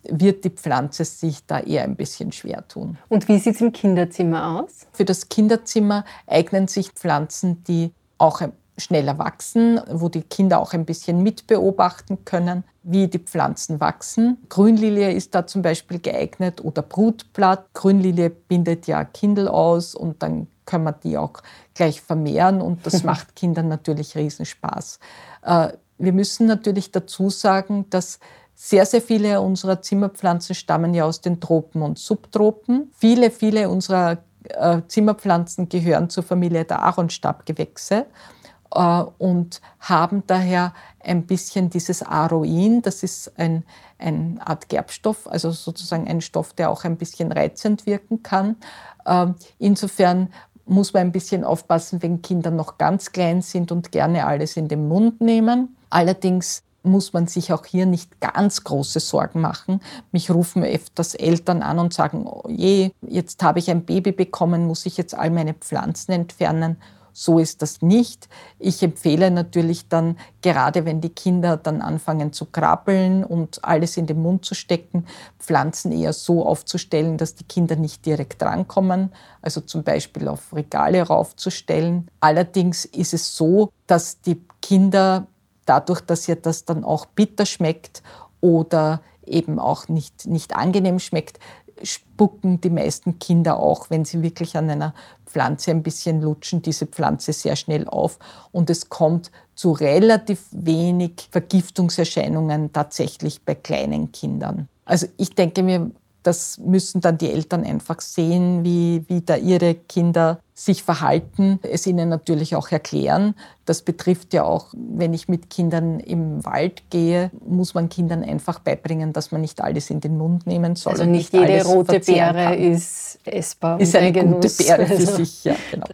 wird 0.03 0.43
die 0.43 0.49
Pflanze 0.49 1.05
sich 1.05 1.45
da 1.45 1.59
eher 1.59 1.83
ein 1.83 1.95
bisschen 1.95 2.31
schwer 2.31 2.67
tun. 2.67 2.97
Und 3.07 3.27
wie 3.27 3.37
sieht 3.37 3.55
es 3.55 3.61
im 3.61 3.71
Kinderzimmer 3.71 4.59
aus? 4.59 4.87
Für 4.91 5.05
das 5.05 5.29
Kinderzimmer 5.29 6.05
eignen 6.27 6.67
sich 6.67 6.91
Pflanzen, 6.91 7.63
die 7.65 7.93
auch 8.17 8.41
schneller 8.77 9.17
wachsen, 9.17 9.79
wo 9.89 10.09
die 10.09 10.23
Kinder 10.23 10.59
auch 10.59 10.73
ein 10.73 10.85
bisschen 10.85 11.21
mitbeobachten 11.23 12.25
können, 12.25 12.63
wie 12.83 13.07
die 13.07 13.19
Pflanzen 13.19 13.79
wachsen. 13.79 14.37
Grünlilie 14.49 15.11
ist 15.11 15.35
da 15.35 15.45
zum 15.45 15.61
Beispiel 15.61 15.99
geeignet 15.99 16.63
oder 16.63 16.81
Brutblatt. 16.81 17.73
Grünlilie 17.73 18.29
bindet 18.29 18.87
ja 18.87 19.03
Kindel 19.03 19.47
aus 19.47 19.93
und 19.93 20.23
dann 20.23 20.47
können 20.65 20.85
wir 20.85 20.93
die 20.93 21.17
auch 21.17 21.33
gleich 21.73 22.01
vermehren 22.01 22.61
und 22.61 22.85
das 22.85 23.03
macht 23.05 23.35
Kindern 23.35 23.67
natürlich 23.67 24.15
Riesenspaß. 24.15 24.99
Äh, 25.43 25.69
wir 25.97 26.13
müssen 26.13 26.47
natürlich 26.47 26.91
dazu 26.91 27.29
sagen, 27.29 27.85
dass 27.89 28.19
sehr, 28.55 28.85
sehr 28.85 29.01
viele 29.01 29.41
unserer 29.41 29.81
Zimmerpflanzen 29.81 30.55
stammen 30.55 30.93
ja 30.93 31.05
aus 31.05 31.21
den 31.21 31.39
Tropen 31.39 31.81
und 31.81 31.99
Subtropen. 31.99 32.91
Viele, 32.93 33.31
viele 33.31 33.69
unserer 33.69 34.19
äh, 34.49 34.81
Zimmerpflanzen 34.87 35.69
gehören 35.69 36.09
zur 36.09 36.23
Familie 36.23 36.65
der 36.65 36.81
Aaronstabgewächse. 36.83 38.05
Äh, 38.73 39.03
und 39.17 39.61
haben 39.79 40.23
daher 40.27 40.73
ein 41.03 41.25
bisschen 41.25 41.69
dieses 41.69 42.03
Aroin, 42.03 42.81
das 42.81 43.03
ist 43.03 43.31
ein, 43.37 43.63
eine 43.97 44.35
Art 44.45 44.69
Gerbstoff, 44.69 45.27
also 45.27 45.51
sozusagen 45.51 46.07
ein 46.07 46.21
Stoff, 46.21 46.53
der 46.53 46.69
auch 46.69 46.83
ein 46.83 46.97
bisschen 46.97 47.31
reizend 47.31 47.85
wirken 47.85 48.23
kann. 48.23 48.55
Ähm, 49.05 49.35
insofern 49.59 50.29
muss 50.65 50.93
man 50.93 51.03
ein 51.03 51.11
bisschen 51.11 51.43
aufpassen, 51.43 52.01
wenn 52.01 52.21
Kinder 52.21 52.51
noch 52.51 52.77
ganz 52.77 53.11
klein 53.11 53.41
sind 53.41 53.71
und 53.71 53.91
gerne 53.91 54.25
alles 54.25 54.57
in 54.57 54.67
den 54.67 54.87
Mund 54.87 55.19
nehmen. 55.21 55.75
Allerdings 55.89 56.63
muss 56.83 57.13
man 57.13 57.27
sich 57.27 57.53
auch 57.53 57.65
hier 57.65 57.85
nicht 57.85 58.19
ganz 58.21 58.63
große 58.63 58.99
Sorgen 58.99 59.41
machen. 59.41 59.81
Mich 60.11 60.31
rufen 60.31 60.63
öfters 60.63 61.13
Eltern 61.13 61.61
an 61.61 61.77
und 61.77 61.93
sagen, 61.93 62.25
oh 62.25 62.43
je, 62.47 62.91
jetzt 63.01 63.43
habe 63.43 63.59
ich 63.59 63.69
ein 63.69 63.85
Baby 63.85 64.11
bekommen, 64.11 64.65
muss 64.65 64.85
ich 64.85 64.97
jetzt 64.97 65.13
all 65.13 65.29
meine 65.29 65.53
Pflanzen 65.53 66.11
entfernen? 66.13 66.77
So 67.13 67.39
ist 67.39 67.61
das 67.61 67.81
nicht. 67.81 68.29
Ich 68.59 68.81
empfehle 68.83 69.31
natürlich 69.31 69.87
dann, 69.89 70.17
gerade 70.41 70.85
wenn 70.85 71.01
die 71.01 71.09
Kinder 71.09 71.57
dann 71.57 71.81
anfangen 71.81 72.33
zu 72.33 72.45
krabbeln 72.45 73.23
und 73.23 73.63
alles 73.63 73.97
in 73.97 74.07
den 74.07 74.21
Mund 74.21 74.45
zu 74.45 74.55
stecken, 74.55 75.05
Pflanzen 75.39 75.91
eher 75.91 76.13
so 76.13 76.45
aufzustellen, 76.45 77.17
dass 77.17 77.35
die 77.35 77.43
Kinder 77.43 77.75
nicht 77.75 78.05
direkt 78.05 78.41
drankommen, 78.41 79.11
also 79.41 79.61
zum 79.61 79.83
Beispiel 79.83 80.27
auf 80.27 80.53
Regale 80.53 81.01
raufzustellen. 81.01 82.07
Allerdings 82.19 82.85
ist 82.85 83.13
es 83.13 83.35
so, 83.35 83.71
dass 83.87 84.21
die 84.21 84.41
Kinder 84.61 85.27
dadurch, 85.65 86.01
dass 86.01 86.27
ihr 86.27 86.35
das 86.35 86.65
dann 86.65 86.83
auch 86.83 87.05
bitter 87.05 87.45
schmeckt 87.45 88.03
oder 88.39 89.01
eben 89.25 89.59
auch 89.59 89.87
nicht, 89.87 90.27
nicht 90.27 90.55
angenehm 90.55 90.99
schmeckt, 90.99 91.39
spucken 91.83 92.61
die 92.61 92.69
meisten 92.69 93.19
Kinder 93.19 93.57
auch, 93.57 93.89
wenn 93.89 94.05
sie 94.05 94.21
wirklich 94.21 94.57
an 94.57 94.69
einer 94.69 94.93
Pflanze 95.25 95.71
ein 95.71 95.83
bisschen 95.83 96.21
lutschen, 96.21 96.61
diese 96.61 96.85
Pflanze 96.85 97.33
sehr 97.33 97.55
schnell 97.55 97.87
auf 97.87 98.19
und 98.51 98.69
es 98.69 98.89
kommt 98.89 99.31
zu 99.55 99.71
relativ 99.71 100.45
wenig 100.51 101.29
Vergiftungserscheinungen 101.31 102.73
tatsächlich 102.73 103.41
bei 103.41 103.55
kleinen 103.55 104.11
Kindern. 104.11 104.67
Also 104.85 105.07
ich 105.17 105.33
denke 105.35 105.63
mir, 105.63 105.91
das 106.23 106.57
müssen 106.59 107.01
dann 107.01 107.17
die 107.17 107.29
Eltern 107.31 107.63
einfach 107.63 107.99
sehen, 107.99 108.63
wie, 108.63 109.03
wie 109.07 109.21
da 109.21 109.35
ihre 109.35 109.75
Kinder 109.75 110.39
sich 110.53 110.83
verhalten, 110.83 111.59
es 111.63 111.87
ihnen 111.87 112.09
natürlich 112.09 112.55
auch 112.55 112.71
erklären. 112.71 113.33
Das 113.65 113.81
betrifft 113.81 114.33
ja 114.33 114.43
auch, 114.43 114.67
wenn 114.73 115.13
ich 115.13 115.27
mit 115.27 115.49
Kindern 115.49 115.99
im 115.99 116.45
Wald 116.45 116.83
gehe, 116.91 117.31
muss 117.45 117.73
man 117.73 117.89
Kindern 117.89 118.23
einfach 118.23 118.59
beibringen, 118.59 119.13
dass 119.13 119.31
man 119.31 119.41
nicht 119.41 119.61
alles 119.61 119.89
in 119.89 120.01
den 120.01 120.17
Mund 120.17 120.45
nehmen 120.45 120.75
soll. 120.75 120.93
Also 120.93 121.05
nicht, 121.05 121.33
nicht 121.33 121.49
jede 121.49 121.65
rote 121.65 121.99
Beere 121.99 122.55
ist 122.55 123.19
essbar. 123.25 123.79
Ist 123.79 123.95
eine 123.95 124.11
gute 124.13 124.49
Beere 124.49 124.85
für 124.85 124.93
also. 124.93 125.15
sich, 125.15 125.43
ja, 125.43 125.55
genau. 125.71 125.87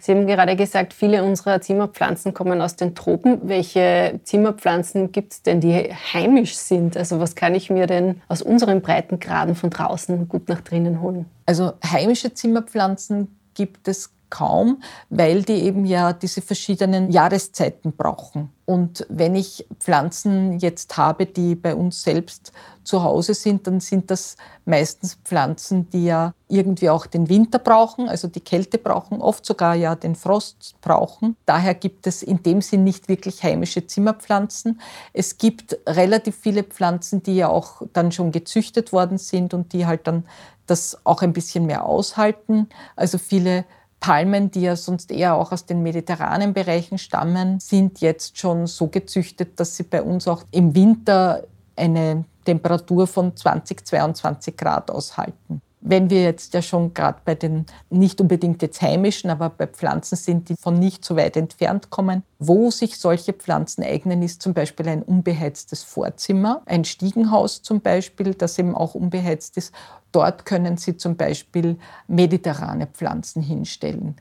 Sie 0.00 0.12
haben 0.12 0.26
gerade 0.26 0.56
gesagt, 0.56 0.94
viele 0.94 1.22
unserer 1.22 1.60
Zimmerpflanzen 1.60 2.32
kommen 2.32 2.62
aus 2.62 2.76
den 2.76 2.94
Tropen. 2.94 3.40
Welche 3.46 4.20
Zimmerpflanzen 4.24 5.12
gibt 5.12 5.32
es 5.34 5.42
denn, 5.42 5.60
die 5.60 5.92
heimisch 6.12 6.56
sind? 6.56 6.96
Also 6.96 7.20
was 7.20 7.34
kann 7.34 7.54
ich 7.54 7.68
mir 7.68 7.86
denn 7.86 8.22
aus 8.28 8.40
unseren 8.40 8.80
Breitengraden 8.80 9.54
von 9.54 9.68
draußen 9.68 10.28
gut 10.28 10.48
nach 10.48 10.62
drinnen 10.62 11.02
holen? 11.02 11.26
Also 11.44 11.72
heimische 11.84 12.32
Zimmerpflanzen 12.32 13.37
gibt 13.58 13.88
es 13.88 14.10
kaum, 14.30 14.82
weil 15.10 15.42
die 15.42 15.62
eben 15.62 15.84
ja 15.84 16.12
diese 16.12 16.42
verschiedenen 16.42 17.10
Jahreszeiten 17.10 17.92
brauchen. 17.92 18.50
Und 18.66 19.06
wenn 19.08 19.34
ich 19.34 19.66
Pflanzen 19.80 20.58
jetzt 20.58 20.96
habe, 20.98 21.24
die 21.24 21.54
bei 21.54 21.74
uns 21.74 22.02
selbst 22.02 22.52
zu 22.84 23.02
Hause 23.02 23.32
sind, 23.34 23.66
dann 23.66 23.80
sind 23.80 24.10
das 24.10 24.36
meistens 24.66 25.18
Pflanzen, 25.24 25.88
die 25.90 26.04
ja 26.04 26.34
irgendwie 26.48 26.90
auch 26.90 27.06
den 27.06 27.28
Winter 27.30 27.58
brauchen, 27.58 28.08
also 28.08 28.28
die 28.28 28.40
Kälte 28.40 28.78
brauchen, 28.78 29.22
oft 29.22 29.44
sogar 29.44 29.74
ja 29.74 29.94
den 29.94 30.14
Frost 30.14 30.74
brauchen. 30.82 31.36
Daher 31.46 31.74
gibt 31.74 32.06
es 32.06 32.22
in 32.22 32.42
dem 32.42 32.60
Sinn 32.60 32.84
nicht 32.84 33.08
wirklich 33.08 33.42
heimische 33.42 33.86
Zimmerpflanzen. 33.86 34.80
Es 35.14 35.38
gibt 35.38 35.78
relativ 35.86 36.36
viele 36.36 36.62
Pflanzen, 36.62 37.22
die 37.22 37.36
ja 37.36 37.48
auch 37.48 37.82
dann 37.94 38.12
schon 38.12 38.32
gezüchtet 38.32 38.92
worden 38.92 39.16
sind 39.16 39.54
und 39.54 39.72
die 39.72 39.86
halt 39.86 40.06
dann 40.06 40.24
das 40.70 40.98
auch 41.04 41.22
ein 41.22 41.32
bisschen 41.32 41.66
mehr 41.66 41.84
aushalten. 41.84 42.68
Also 42.96 43.18
viele 43.18 43.64
Palmen, 44.00 44.50
die 44.50 44.62
ja 44.62 44.76
sonst 44.76 45.10
eher 45.10 45.34
auch 45.34 45.52
aus 45.52 45.66
den 45.66 45.82
mediterranen 45.82 46.54
Bereichen 46.54 46.98
stammen, 46.98 47.58
sind 47.60 48.00
jetzt 48.00 48.38
schon 48.38 48.66
so 48.66 48.88
gezüchtet, 48.88 49.58
dass 49.58 49.76
sie 49.76 49.82
bei 49.82 50.02
uns 50.02 50.28
auch 50.28 50.44
im 50.52 50.74
Winter 50.74 51.44
eine 51.74 52.24
Temperatur 52.44 53.06
von 53.06 53.36
20, 53.36 53.86
22 53.86 54.56
Grad 54.56 54.90
aushalten. 54.90 55.60
Wenn 55.80 56.10
wir 56.10 56.22
jetzt 56.22 56.54
ja 56.54 56.62
schon 56.62 56.92
gerade 56.92 57.20
bei 57.24 57.34
den 57.34 57.66
nicht 57.88 58.20
unbedingt 58.20 58.62
jetzt 58.62 58.82
heimischen, 58.82 59.30
aber 59.30 59.48
bei 59.48 59.66
Pflanzen 59.66 60.16
sind, 60.16 60.48
die 60.48 60.56
von 60.56 60.74
nicht 60.74 61.04
so 61.04 61.16
weit 61.16 61.36
entfernt 61.36 61.90
kommen, 61.90 62.24
wo 62.38 62.70
sich 62.70 62.98
solche 62.98 63.32
Pflanzen 63.32 63.84
eignen, 63.84 64.22
ist 64.22 64.42
zum 64.42 64.54
Beispiel 64.54 64.88
ein 64.88 65.02
unbeheiztes 65.02 65.84
Vorzimmer, 65.84 66.62
ein 66.66 66.84
Stiegenhaus 66.84 67.62
zum 67.62 67.80
Beispiel, 67.80 68.34
das 68.34 68.58
eben 68.58 68.74
auch 68.74 68.94
unbeheizt 68.94 69.56
ist. 69.56 69.72
Dort 70.10 70.46
können 70.46 70.78
Sie 70.78 70.96
zum 70.96 71.16
Beispiel 71.16 71.78
mediterrane 72.08 72.86
Pflanzen 72.86 73.42
hinstellen. 73.42 74.16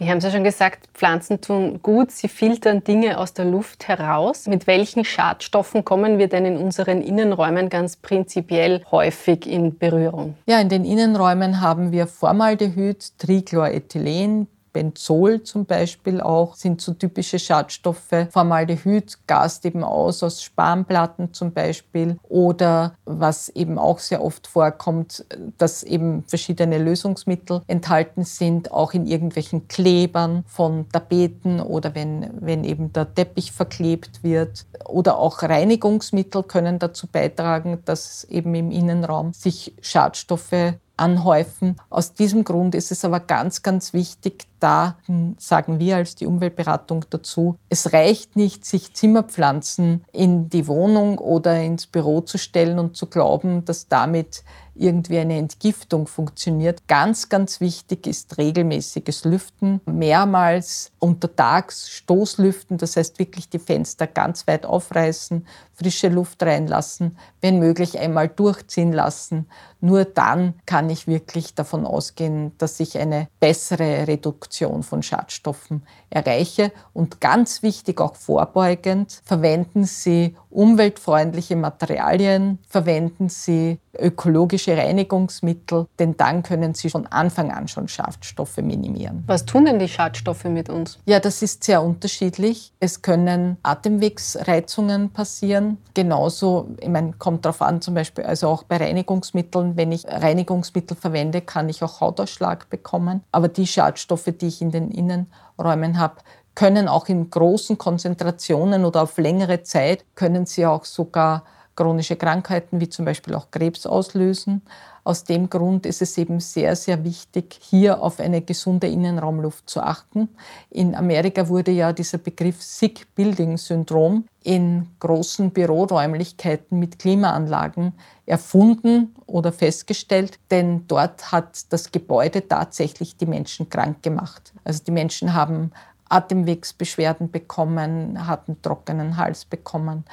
haben 0.07 0.17
es 0.17 0.23
ja 0.25 0.29
schon 0.29 0.43
gesagt, 0.43 0.89
Pflanzen 0.93 1.41
tun 1.41 1.79
gut, 1.81 2.11
sie 2.11 2.27
filtern 2.27 2.83
Dinge 2.83 3.17
aus 3.17 3.33
der 3.33 3.45
Luft 3.45 3.87
heraus. 3.87 4.45
Mit 4.45 4.67
welchen 4.67 5.05
Schadstoffen 5.05 5.83
kommen 5.83 6.19
wir 6.19 6.27
denn 6.27 6.45
in 6.45 6.57
unseren 6.57 7.01
Innenräumen 7.01 7.69
ganz 7.69 7.95
prinzipiell 7.95 8.83
häufig 8.91 9.47
in 9.47 9.79
Berührung? 9.79 10.35
Ja, 10.45 10.59
in 10.59 10.69
den 10.69 10.85
Innenräumen 10.85 11.61
haben 11.61 11.91
wir 11.91 12.05
Formaldehyd, 12.05 13.17
Trichlorethylen, 13.17 14.45
Benzol 14.73 15.43
zum 15.43 15.65
Beispiel 15.65 16.21
auch 16.21 16.55
sind 16.55 16.81
so 16.81 16.93
typische 16.93 17.39
Schadstoffe. 17.39 18.27
Formaldehyd 18.29 19.17
gast 19.27 19.65
eben 19.65 19.83
aus 19.83 20.23
aus 20.23 20.43
Spanplatten 20.43 21.33
zum 21.33 21.51
Beispiel 21.53 22.17
oder 22.27 22.93
was 23.05 23.49
eben 23.49 23.77
auch 23.77 23.99
sehr 23.99 24.23
oft 24.23 24.47
vorkommt, 24.47 25.25
dass 25.57 25.83
eben 25.83 26.23
verschiedene 26.25 26.77
Lösungsmittel 26.77 27.61
enthalten 27.67 28.23
sind, 28.23 28.71
auch 28.71 28.93
in 28.93 29.07
irgendwelchen 29.07 29.67
Klebern 29.67 30.43
von 30.47 30.87
Tapeten 30.89 31.59
oder 31.59 31.95
wenn, 31.95 32.29
wenn 32.39 32.63
eben 32.63 32.93
der 32.93 33.13
Teppich 33.13 33.51
verklebt 33.51 34.23
wird 34.23 34.65
oder 34.85 35.17
auch 35.17 35.43
Reinigungsmittel 35.43 36.43
können 36.43 36.79
dazu 36.79 37.07
beitragen, 37.07 37.79
dass 37.85 38.23
eben 38.25 38.53
im 38.55 38.71
Innenraum 38.71 39.33
sich 39.33 39.73
Schadstoffe 39.81 40.75
anhäufen. 40.97 41.77
Aus 41.89 42.13
diesem 42.13 42.43
Grund 42.43 42.75
ist 42.75 42.91
es 42.91 43.03
aber 43.03 43.19
ganz, 43.19 43.63
ganz 43.63 43.93
wichtig, 43.93 44.45
da 44.61 44.97
sagen 45.37 45.79
wir 45.79 45.97
als 45.97 46.15
die 46.15 46.25
Umweltberatung 46.25 47.05
dazu, 47.09 47.57
es 47.69 47.93
reicht 47.93 48.35
nicht, 48.35 48.65
sich 48.65 48.93
Zimmerpflanzen 48.93 50.05
in 50.11 50.49
die 50.49 50.67
Wohnung 50.67 51.17
oder 51.17 51.61
ins 51.61 51.87
Büro 51.87 52.21
zu 52.21 52.37
stellen 52.37 52.79
und 52.79 52.95
zu 52.95 53.07
glauben, 53.07 53.65
dass 53.65 53.87
damit 53.87 54.43
irgendwie 54.73 55.19
eine 55.19 55.37
Entgiftung 55.37 56.07
funktioniert. 56.07 56.87
Ganz, 56.87 57.29
ganz 57.29 57.59
wichtig 57.59 58.07
ist 58.07 58.37
regelmäßiges 58.37 59.25
Lüften, 59.25 59.81
mehrmals 59.85 60.91
untertags 60.99 61.89
Stoßlüften, 61.89 62.77
das 62.77 62.95
heißt 62.95 63.19
wirklich 63.19 63.49
die 63.49 63.59
Fenster 63.59 64.07
ganz 64.07 64.47
weit 64.47 64.65
aufreißen, 64.65 65.45
frische 65.73 66.07
Luft 66.07 66.41
reinlassen, 66.43 67.17
wenn 67.41 67.59
möglich 67.59 67.99
einmal 67.99 68.29
durchziehen 68.29 68.93
lassen. 68.93 69.47
Nur 69.81 70.05
dann 70.05 70.53
kann 70.65 70.89
ich 70.89 71.07
wirklich 71.07 71.55
davon 71.55 71.85
ausgehen, 71.85 72.57
dass 72.57 72.79
ich 72.79 72.97
eine 72.97 73.27
bessere 73.39 74.07
Reduktion 74.07 74.50
von 74.81 75.01
Schadstoffen 75.03 75.83
erreiche. 76.09 76.71
Und 76.93 77.21
ganz 77.21 77.63
wichtig, 77.63 77.99
auch 78.01 78.15
vorbeugend, 78.15 79.21
verwenden 79.23 79.85
Sie 79.85 80.35
umweltfreundliche 80.49 81.55
Materialien, 81.55 82.59
verwenden 82.67 83.29
Sie 83.29 83.79
ökologische 83.97 84.75
Reinigungsmittel, 84.77 85.87
denn 85.99 86.15
dann 86.17 86.43
können 86.43 86.73
Sie 86.73 86.89
von 86.89 87.07
Anfang 87.07 87.51
an 87.51 87.67
schon 87.67 87.87
Schadstoffe 87.87 88.57
minimieren. 88.57 89.23
Was 89.27 89.45
tun 89.45 89.65
denn 89.65 89.79
die 89.79 89.87
Schadstoffe 89.87 90.45
mit 90.45 90.69
uns? 90.69 90.99
Ja, 91.05 91.19
das 91.19 91.41
ist 91.41 91.63
sehr 91.63 91.81
unterschiedlich. 91.81 92.73
Es 92.79 93.01
können 93.01 93.57
Atemwegsreizungen 93.63 95.11
passieren. 95.11 95.77
Genauso, 95.93 96.69
ich 96.79 96.89
meine, 96.89 97.13
kommt 97.13 97.45
darauf 97.45 97.61
an, 97.61 97.81
zum 97.81 97.93
Beispiel, 97.93 98.23
also 98.23 98.47
auch 98.47 98.63
bei 98.63 98.77
Reinigungsmitteln, 98.77 99.75
wenn 99.77 99.91
ich 99.91 100.07
Reinigungsmittel 100.07 100.95
verwende, 100.95 101.41
kann 101.41 101.69
ich 101.69 101.83
auch 101.83 102.01
Hautausschlag 102.01 102.69
bekommen. 102.69 103.21
Aber 103.31 103.47
die 103.47 103.67
Schadstoffe, 103.67 104.29
die 104.41 104.47
ich 104.47 104.61
in 104.61 104.71
den 104.71 104.91
Innenräumen 104.91 105.99
habe, 105.99 106.15
können 106.55 106.87
auch 106.87 107.07
in 107.07 107.29
großen 107.29 107.77
Konzentrationen 107.77 108.85
oder 108.85 109.03
auf 109.03 109.17
längere 109.17 109.63
Zeit, 109.63 110.05
können 110.15 110.45
sie 110.45 110.65
auch 110.65 110.85
sogar 110.85 111.43
chronische 111.75 112.15
Krankheiten 112.15 112.79
wie 112.79 112.89
zum 112.89 113.05
Beispiel 113.05 113.35
auch 113.35 113.51
Krebs 113.51 113.85
auslösen. 113.85 114.61
Aus 115.03 115.23
dem 115.23 115.49
Grund 115.49 115.87
ist 115.87 116.01
es 116.03 116.15
eben 116.17 116.39
sehr, 116.39 116.75
sehr 116.75 117.03
wichtig, 117.03 117.57
hier 117.59 118.03
auf 118.03 118.19
eine 118.19 118.41
gesunde 118.41 118.87
Innenraumluft 118.87 119.67
zu 119.67 119.81
achten. 119.81 120.29
In 120.69 120.93
Amerika 120.93 121.47
wurde 121.47 121.71
ja 121.71 121.91
dieser 121.91 122.19
Begriff 122.19 122.61
Sick 122.61 123.07
Building 123.15 123.57
Syndrom 123.57 124.25
in 124.43 124.87
großen 124.99 125.49
Büroräumlichkeiten 125.49 126.77
mit 126.77 126.99
Klimaanlagen 126.99 127.93
erfunden 128.27 129.15
oder 129.25 129.51
festgestellt, 129.51 130.37
denn 130.51 130.85
dort 130.87 131.31
hat 131.31 131.71
das 131.73 131.91
Gebäude 131.91 132.47
tatsächlich 132.47 133.17
die 133.17 133.25
Menschen 133.25 133.69
krank 133.69 134.03
gemacht. 134.03 134.53
Also 134.63 134.83
die 134.83 134.91
Menschen 134.91 135.33
haben 135.33 135.71
Atemwegsbeschwerden 136.11 137.31
bekommen, 137.31 138.27
hatten 138.27 138.61
trockenen 138.61 139.17
Hals 139.17 139.45
bekommen, 139.45 140.03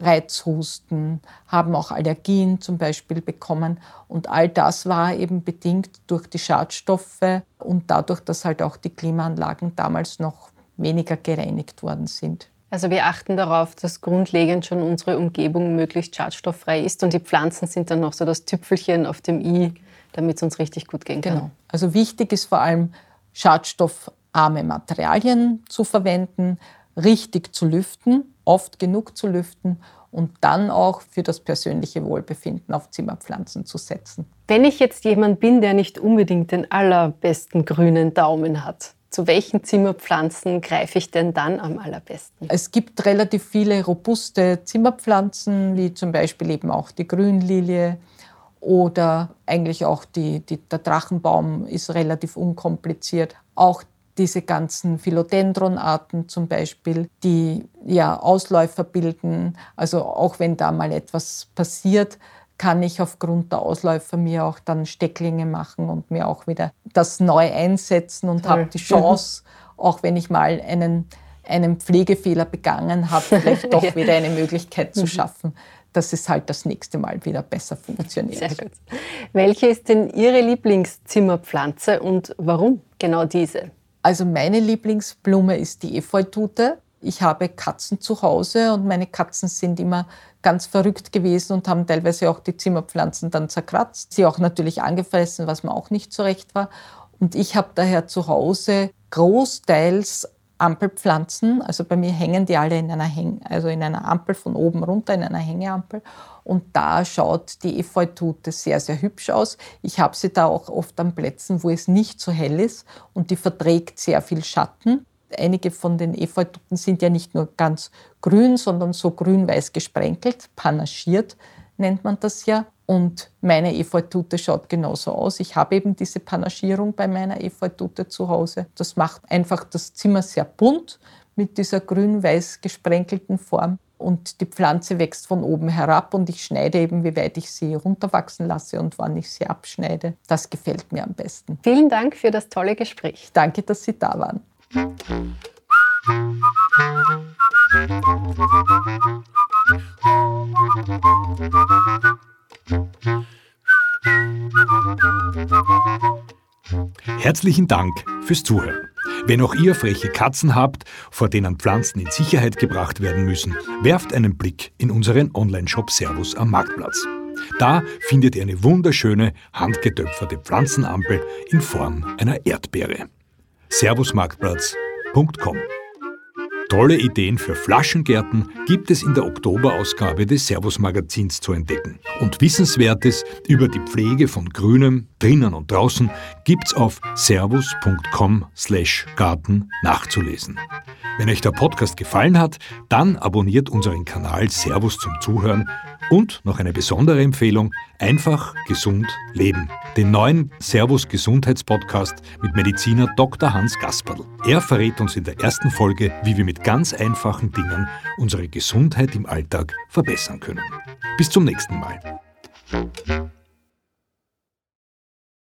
Reizhusten, 0.00 1.20
haben 1.48 1.74
auch 1.74 1.90
Allergien 1.90 2.60
zum 2.60 2.78
Beispiel 2.78 3.20
bekommen. 3.20 3.78
Und 4.08 4.28
all 4.28 4.48
das 4.48 4.86
war 4.86 5.14
eben 5.14 5.42
bedingt 5.44 5.90
durch 6.06 6.26
die 6.26 6.38
Schadstoffe 6.38 7.42
und 7.58 7.90
dadurch, 7.90 8.20
dass 8.20 8.44
halt 8.44 8.62
auch 8.62 8.76
die 8.76 8.90
Klimaanlagen 8.90 9.74
damals 9.76 10.18
noch 10.18 10.50
weniger 10.76 11.16
gereinigt 11.16 11.82
worden 11.82 12.06
sind. 12.06 12.48
Also 12.70 12.90
wir 12.90 13.06
achten 13.06 13.36
darauf, 13.36 13.74
dass 13.76 14.00
grundlegend 14.00 14.66
schon 14.66 14.82
unsere 14.82 15.18
Umgebung 15.18 15.76
möglichst 15.76 16.16
schadstofffrei 16.16 16.80
ist 16.80 17.02
und 17.02 17.12
die 17.12 17.20
Pflanzen 17.20 17.68
sind 17.68 17.90
dann 17.90 18.00
noch 18.00 18.12
so 18.12 18.24
das 18.24 18.44
Tüpfelchen 18.44 19.06
auf 19.06 19.20
dem 19.20 19.40
i, 19.40 19.72
damit 20.12 20.36
es 20.36 20.42
uns 20.42 20.58
richtig 20.58 20.86
gut 20.86 21.04
gehen 21.04 21.20
kann. 21.20 21.34
Genau. 21.34 21.50
Also 21.68 21.94
wichtig 21.94 22.32
ist 22.32 22.46
vor 22.46 22.58
allem 22.58 22.92
schadstoffarme 23.32 24.64
Materialien 24.64 25.64
zu 25.68 25.84
verwenden, 25.84 26.58
richtig 26.96 27.54
zu 27.54 27.66
lüften, 27.66 28.34
oft 28.44 28.78
genug 28.78 29.16
zu 29.16 29.26
lüften 29.26 29.78
und 30.10 30.30
dann 30.40 30.70
auch 30.70 31.02
für 31.02 31.22
das 31.22 31.40
persönliche 31.40 32.04
Wohlbefinden 32.04 32.74
auf 32.74 32.90
Zimmerpflanzen 32.90 33.66
zu 33.66 33.76
setzen. 33.76 34.26
Wenn 34.48 34.64
ich 34.64 34.78
jetzt 34.78 35.04
jemand 35.04 35.40
bin, 35.40 35.60
der 35.60 35.74
nicht 35.74 35.98
unbedingt 35.98 36.52
den 36.52 36.70
allerbesten 36.70 37.64
grünen 37.64 38.14
Daumen 38.14 38.64
hat, 38.64 38.94
zu 39.10 39.26
welchen 39.26 39.64
Zimmerpflanzen 39.64 40.60
greife 40.60 40.98
ich 40.98 41.10
denn 41.10 41.32
dann 41.32 41.60
am 41.60 41.78
allerbesten? 41.78 42.48
Es 42.50 42.70
gibt 42.70 43.04
relativ 43.06 43.44
viele 43.44 43.84
robuste 43.84 44.60
Zimmerpflanzen, 44.64 45.76
wie 45.76 45.94
zum 45.94 46.12
Beispiel 46.12 46.50
eben 46.50 46.70
auch 46.70 46.90
die 46.90 47.06
Grünlilie 47.06 47.98
oder 48.60 49.30
eigentlich 49.46 49.84
auch 49.84 50.04
die, 50.04 50.40
die, 50.40 50.58
der 50.58 50.80
Drachenbaum 50.80 51.66
ist 51.66 51.94
relativ 51.94 52.36
unkompliziert. 52.36 53.36
Auch 53.54 53.84
diese 54.18 54.42
ganzen 54.42 54.98
Philodendronarten 54.98 56.28
zum 56.28 56.48
Beispiel, 56.48 57.08
die 57.22 57.68
ja 57.84 58.18
Ausläufer 58.18 58.84
bilden. 58.84 59.56
Also 59.76 60.04
auch 60.04 60.38
wenn 60.38 60.56
da 60.56 60.72
mal 60.72 60.92
etwas 60.92 61.48
passiert, 61.54 62.18
kann 62.58 62.82
ich 62.82 63.00
aufgrund 63.00 63.52
der 63.52 63.60
Ausläufer 63.60 64.16
mir 64.16 64.44
auch 64.44 64.58
dann 64.58 64.86
Stecklinge 64.86 65.44
machen 65.44 65.90
und 65.90 66.10
mir 66.10 66.26
auch 66.26 66.46
wieder 66.46 66.72
das 66.84 67.20
neu 67.20 67.52
einsetzen 67.52 68.28
und 68.28 68.48
habe 68.48 68.66
die 68.66 68.78
Chance, 68.78 69.42
auch 69.76 70.02
wenn 70.02 70.16
ich 70.16 70.30
mal 70.30 70.60
einen, 70.66 71.06
einen 71.46 71.76
Pflegefehler 71.76 72.46
begangen 72.46 73.10
habe, 73.10 73.24
vielleicht 73.24 73.72
doch 73.72 73.94
wieder 73.94 74.14
eine 74.14 74.30
Möglichkeit 74.30 74.94
zu 74.94 75.02
mhm. 75.02 75.08
schaffen, 75.08 75.54
dass 75.92 76.14
es 76.14 76.28
halt 76.28 76.48
das 76.48 76.64
nächste 76.64 76.96
Mal 76.98 77.22
wieder 77.24 77.42
besser 77.42 77.76
funktioniert. 77.76 78.38
Sehr 78.38 78.48
gut. 78.48 78.72
Welche 79.32 79.66
ist 79.66 79.88
denn 79.88 80.08
Ihre 80.10 80.40
Lieblingszimmerpflanze 80.40 82.00
und 82.00 82.34
warum 82.38 82.80
genau 82.98 83.26
diese? 83.26 83.70
Also 84.06 84.24
meine 84.24 84.60
Lieblingsblume 84.60 85.56
ist 85.56 85.82
die 85.82 85.96
Efeutute. 85.98 86.78
Ich 87.00 87.22
habe 87.22 87.48
Katzen 87.48 88.00
zu 88.00 88.22
Hause 88.22 88.72
und 88.72 88.86
meine 88.86 89.08
Katzen 89.08 89.48
sind 89.48 89.80
immer 89.80 90.06
ganz 90.42 90.64
verrückt 90.64 91.10
gewesen 91.10 91.54
und 91.54 91.66
haben 91.66 91.88
teilweise 91.88 92.30
auch 92.30 92.38
die 92.38 92.56
Zimmerpflanzen 92.56 93.32
dann 93.32 93.48
zerkratzt, 93.48 94.12
sie 94.12 94.24
auch 94.24 94.38
natürlich 94.38 94.80
angefressen, 94.80 95.48
was 95.48 95.64
mir 95.64 95.74
auch 95.74 95.90
nicht 95.90 96.12
so 96.12 96.22
recht 96.22 96.54
war. 96.54 96.70
Und 97.18 97.34
ich 97.34 97.56
habe 97.56 97.70
daher 97.74 98.06
zu 98.06 98.28
Hause 98.28 98.90
großteils 99.10 100.28
Ampelpflanzen. 100.58 101.62
Also 101.62 101.84
bei 101.84 101.96
mir 101.96 102.12
hängen 102.12 102.46
die 102.46 102.56
alle 102.56 102.78
in 102.78 102.90
einer, 102.90 103.04
Häng 103.04 103.40
also 103.44 103.68
in 103.68 103.82
einer 103.82 104.06
Ampel 104.06 104.34
von 104.34 104.56
oben 104.56 104.84
runter, 104.84 105.14
in 105.14 105.22
einer 105.22 105.38
Hängeampel. 105.38 106.02
Und 106.44 106.64
da 106.72 107.04
schaut 107.04 107.62
die 107.62 107.78
Efeutute 107.80 108.52
sehr, 108.52 108.80
sehr 108.80 109.00
hübsch 109.00 109.30
aus. 109.30 109.58
Ich 109.82 110.00
habe 110.00 110.16
sie 110.16 110.32
da 110.32 110.46
auch 110.46 110.68
oft 110.68 110.98
an 111.00 111.14
Plätzen, 111.14 111.62
wo 111.62 111.70
es 111.70 111.88
nicht 111.88 112.20
so 112.20 112.32
hell 112.32 112.60
ist 112.60 112.86
und 113.12 113.30
die 113.30 113.36
verträgt 113.36 113.98
sehr 113.98 114.22
viel 114.22 114.44
Schatten. 114.44 115.06
Einige 115.36 115.70
von 115.70 115.98
den 115.98 116.14
Efeututen 116.14 116.76
sind 116.76 117.02
ja 117.02 117.10
nicht 117.10 117.34
nur 117.34 117.48
ganz 117.56 117.90
grün, 118.20 118.56
sondern 118.56 118.92
so 118.92 119.10
grün-weiß 119.10 119.72
gesprenkelt, 119.72 120.48
panaschiert 120.54 121.36
nennt 121.78 122.04
man 122.04 122.18
das 122.20 122.46
ja. 122.46 122.66
Und 122.86 123.30
meine 123.40 123.76
Efeutute 123.76 124.38
schaut 124.38 124.68
genauso 124.68 125.12
aus. 125.12 125.40
Ich 125.40 125.56
habe 125.56 125.74
eben 125.74 125.96
diese 125.96 126.20
Panaschierung 126.20 126.94
bei 126.94 127.08
meiner 127.08 127.42
Efeutute 127.42 128.06
zu 128.06 128.28
Hause. 128.28 128.66
Das 128.76 128.96
macht 128.96 129.22
einfach 129.28 129.64
das 129.64 129.92
Zimmer 129.92 130.22
sehr 130.22 130.44
bunt 130.44 131.00
mit 131.34 131.58
dieser 131.58 131.80
grün-weiß 131.80 132.60
gesprenkelten 132.60 133.38
Form. 133.38 133.78
Und 133.98 134.40
die 134.40 134.46
Pflanze 134.46 134.98
wächst 134.98 135.26
von 135.26 135.42
oben 135.42 135.68
herab 135.68 136.12
und 136.12 136.28
ich 136.28 136.44
schneide 136.44 136.78
eben, 136.78 137.02
wie 137.02 137.16
weit 137.16 137.38
ich 137.38 137.50
sie 137.50 137.74
runterwachsen 137.74 138.46
lasse 138.46 138.78
und 138.78 138.98
wann 138.98 139.16
ich 139.16 139.30
sie 139.30 139.46
abschneide. 139.46 140.14
Das 140.28 140.50
gefällt 140.50 140.92
mir 140.92 141.02
am 141.02 141.14
besten. 141.14 141.58
Vielen 141.62 141.88
Dank 141.88 142.14
für 142.14 142.30
das 142.30 142.48
tolle 142.50 142.76
Gespräch. 142.76 143.30
Danke, 143.32 143.62
dass 143.62 143.84
Sie 143.84 143.98
da 143.98 144.18
waren. 144.18 144.42
Herzlichen 157.26 157.66
Dank 157.66 157.92
fürs 158.22 158.44
Zuhören. 158.44 158.86
Wenn 159.26 159.40
auch 159.40 159.56
ihr 159.56 159.74
freche 159.74 160.10
Katzen 160.10 160.54
habt, 160.54 160.84
vor 161.10 161.28
denen 161.28 161.56
Pflanzen 161.56 161.98
in 161.98 162.08
Sicherheit 162.08 162.56
gebracht 162.56 163.00
werden 163.00 163.24
müssen, 163.24 163.56
werft 163.82 164.14
einen 164.14 164.36
Blick 164.36 164.70
in 164.78 164.92
unseren 164.92 165.34
Online-Shop 165.34 165.90
Servus 165.90 166.36
am 166.36 166.52
Marktplatz. 166.52 167.04
Da 167.58 167.82
findet 167.98 168.36
ihr 168.36 168.42
eine 168.42 168.62
wunderschöne, 168.62 169.32
handgetöpferte 169.52 170.38
Pflanzenampel 170.38 171.20
in 171.48 171.60
Form 171.60 172.04
einer 172.16 172.46
Erdbeere. 172.46 173.08
Servusmarktplatz.com 173.70 175.56
Tolle 176.68 176.98
Ideen 176.98 177.38
für 177.38 177.54
Flaschengärten 177.54 178.50
gibt 178.66 178.90
es 178.90 179.04
in 179.04 179.14
der 179.14 179.24
Oktoberausgabe 179.24 180.26
des 180.26 180.48
Servus 180.48 180.80
Magazins 180.80 181.40
zu 181.40 181.52
entdecken. 181.52 182.00
Und 182.20 182.40
Wissenswertes 182.40 183.24
über 183.46 183.68
die 183.68 183.78
Pflege 183.80 184.26
von 184.26 184.48
Grünem 184.48 185.06
drinnen 185.18 185.54
und 185.54 185.70
draußen 185.70 186.10
gibt's 186.44 186.74
auf 186.74 187.00
servus.com/garten 187.14 189.70
nachzulesen. 189.82 190.58
Wenn 191.18 191.30
euch 191.30 191.40
der 191.40 191.52
Podcast 191.52 191.96
gefallen 191.96 192.38
hat, 192.38 192.58
dann 192.90 193.16
abonniert 193.16 193.70
unseren 193.70 194.04
Kanal 194.04 194.50
Servus 194.50 194.98
zum 194.98 195.12
Zuhören 195.20 195.68
und 196.10 196.40
noch 196.44 196.58
eine 196.58 196.72
besondere 196.72 197.22
Empfehlung, 197.22 197.72
einfach 197.98 198.54
gesund 198.66 199.06
leben. 199.32 199.68
Den 199.96 200.10
neuen 200.10 200.52
Servus 200.58 201.08
Gesundheitspodcast 201.08 202.16
mit 202.42 202.54
Mediziner 202.54 203.08
Dr. 203.16 203.54
Hans 203.54 203.78
Gasperl. 203.78 204.24
Er 204.46 204.60
verrät 204.60 205.00
uns 205.00 205.16
in 205.16 205.24
der 205.24 205.40
ersten 205.40 205.70
Folge, 205.70 206.12
wie 206.22 206.36
wir 206.36 206.44
mit 206.44 206.62
ganz 206.62 206.92
einfachen 206.92 207.50
Dingen 207.50 207.88
unsere 208.18 208.48
Gesundheit 208.48 209.14
im 209.14 209.26
Alltag 209.26 209.74
verbessern 209.88 210.40
können. 210.40 210.62
Bis 211.16 211.30
zum 211.30 211.44
nächsten 211.44 211.80
Mal. 211.80 212.20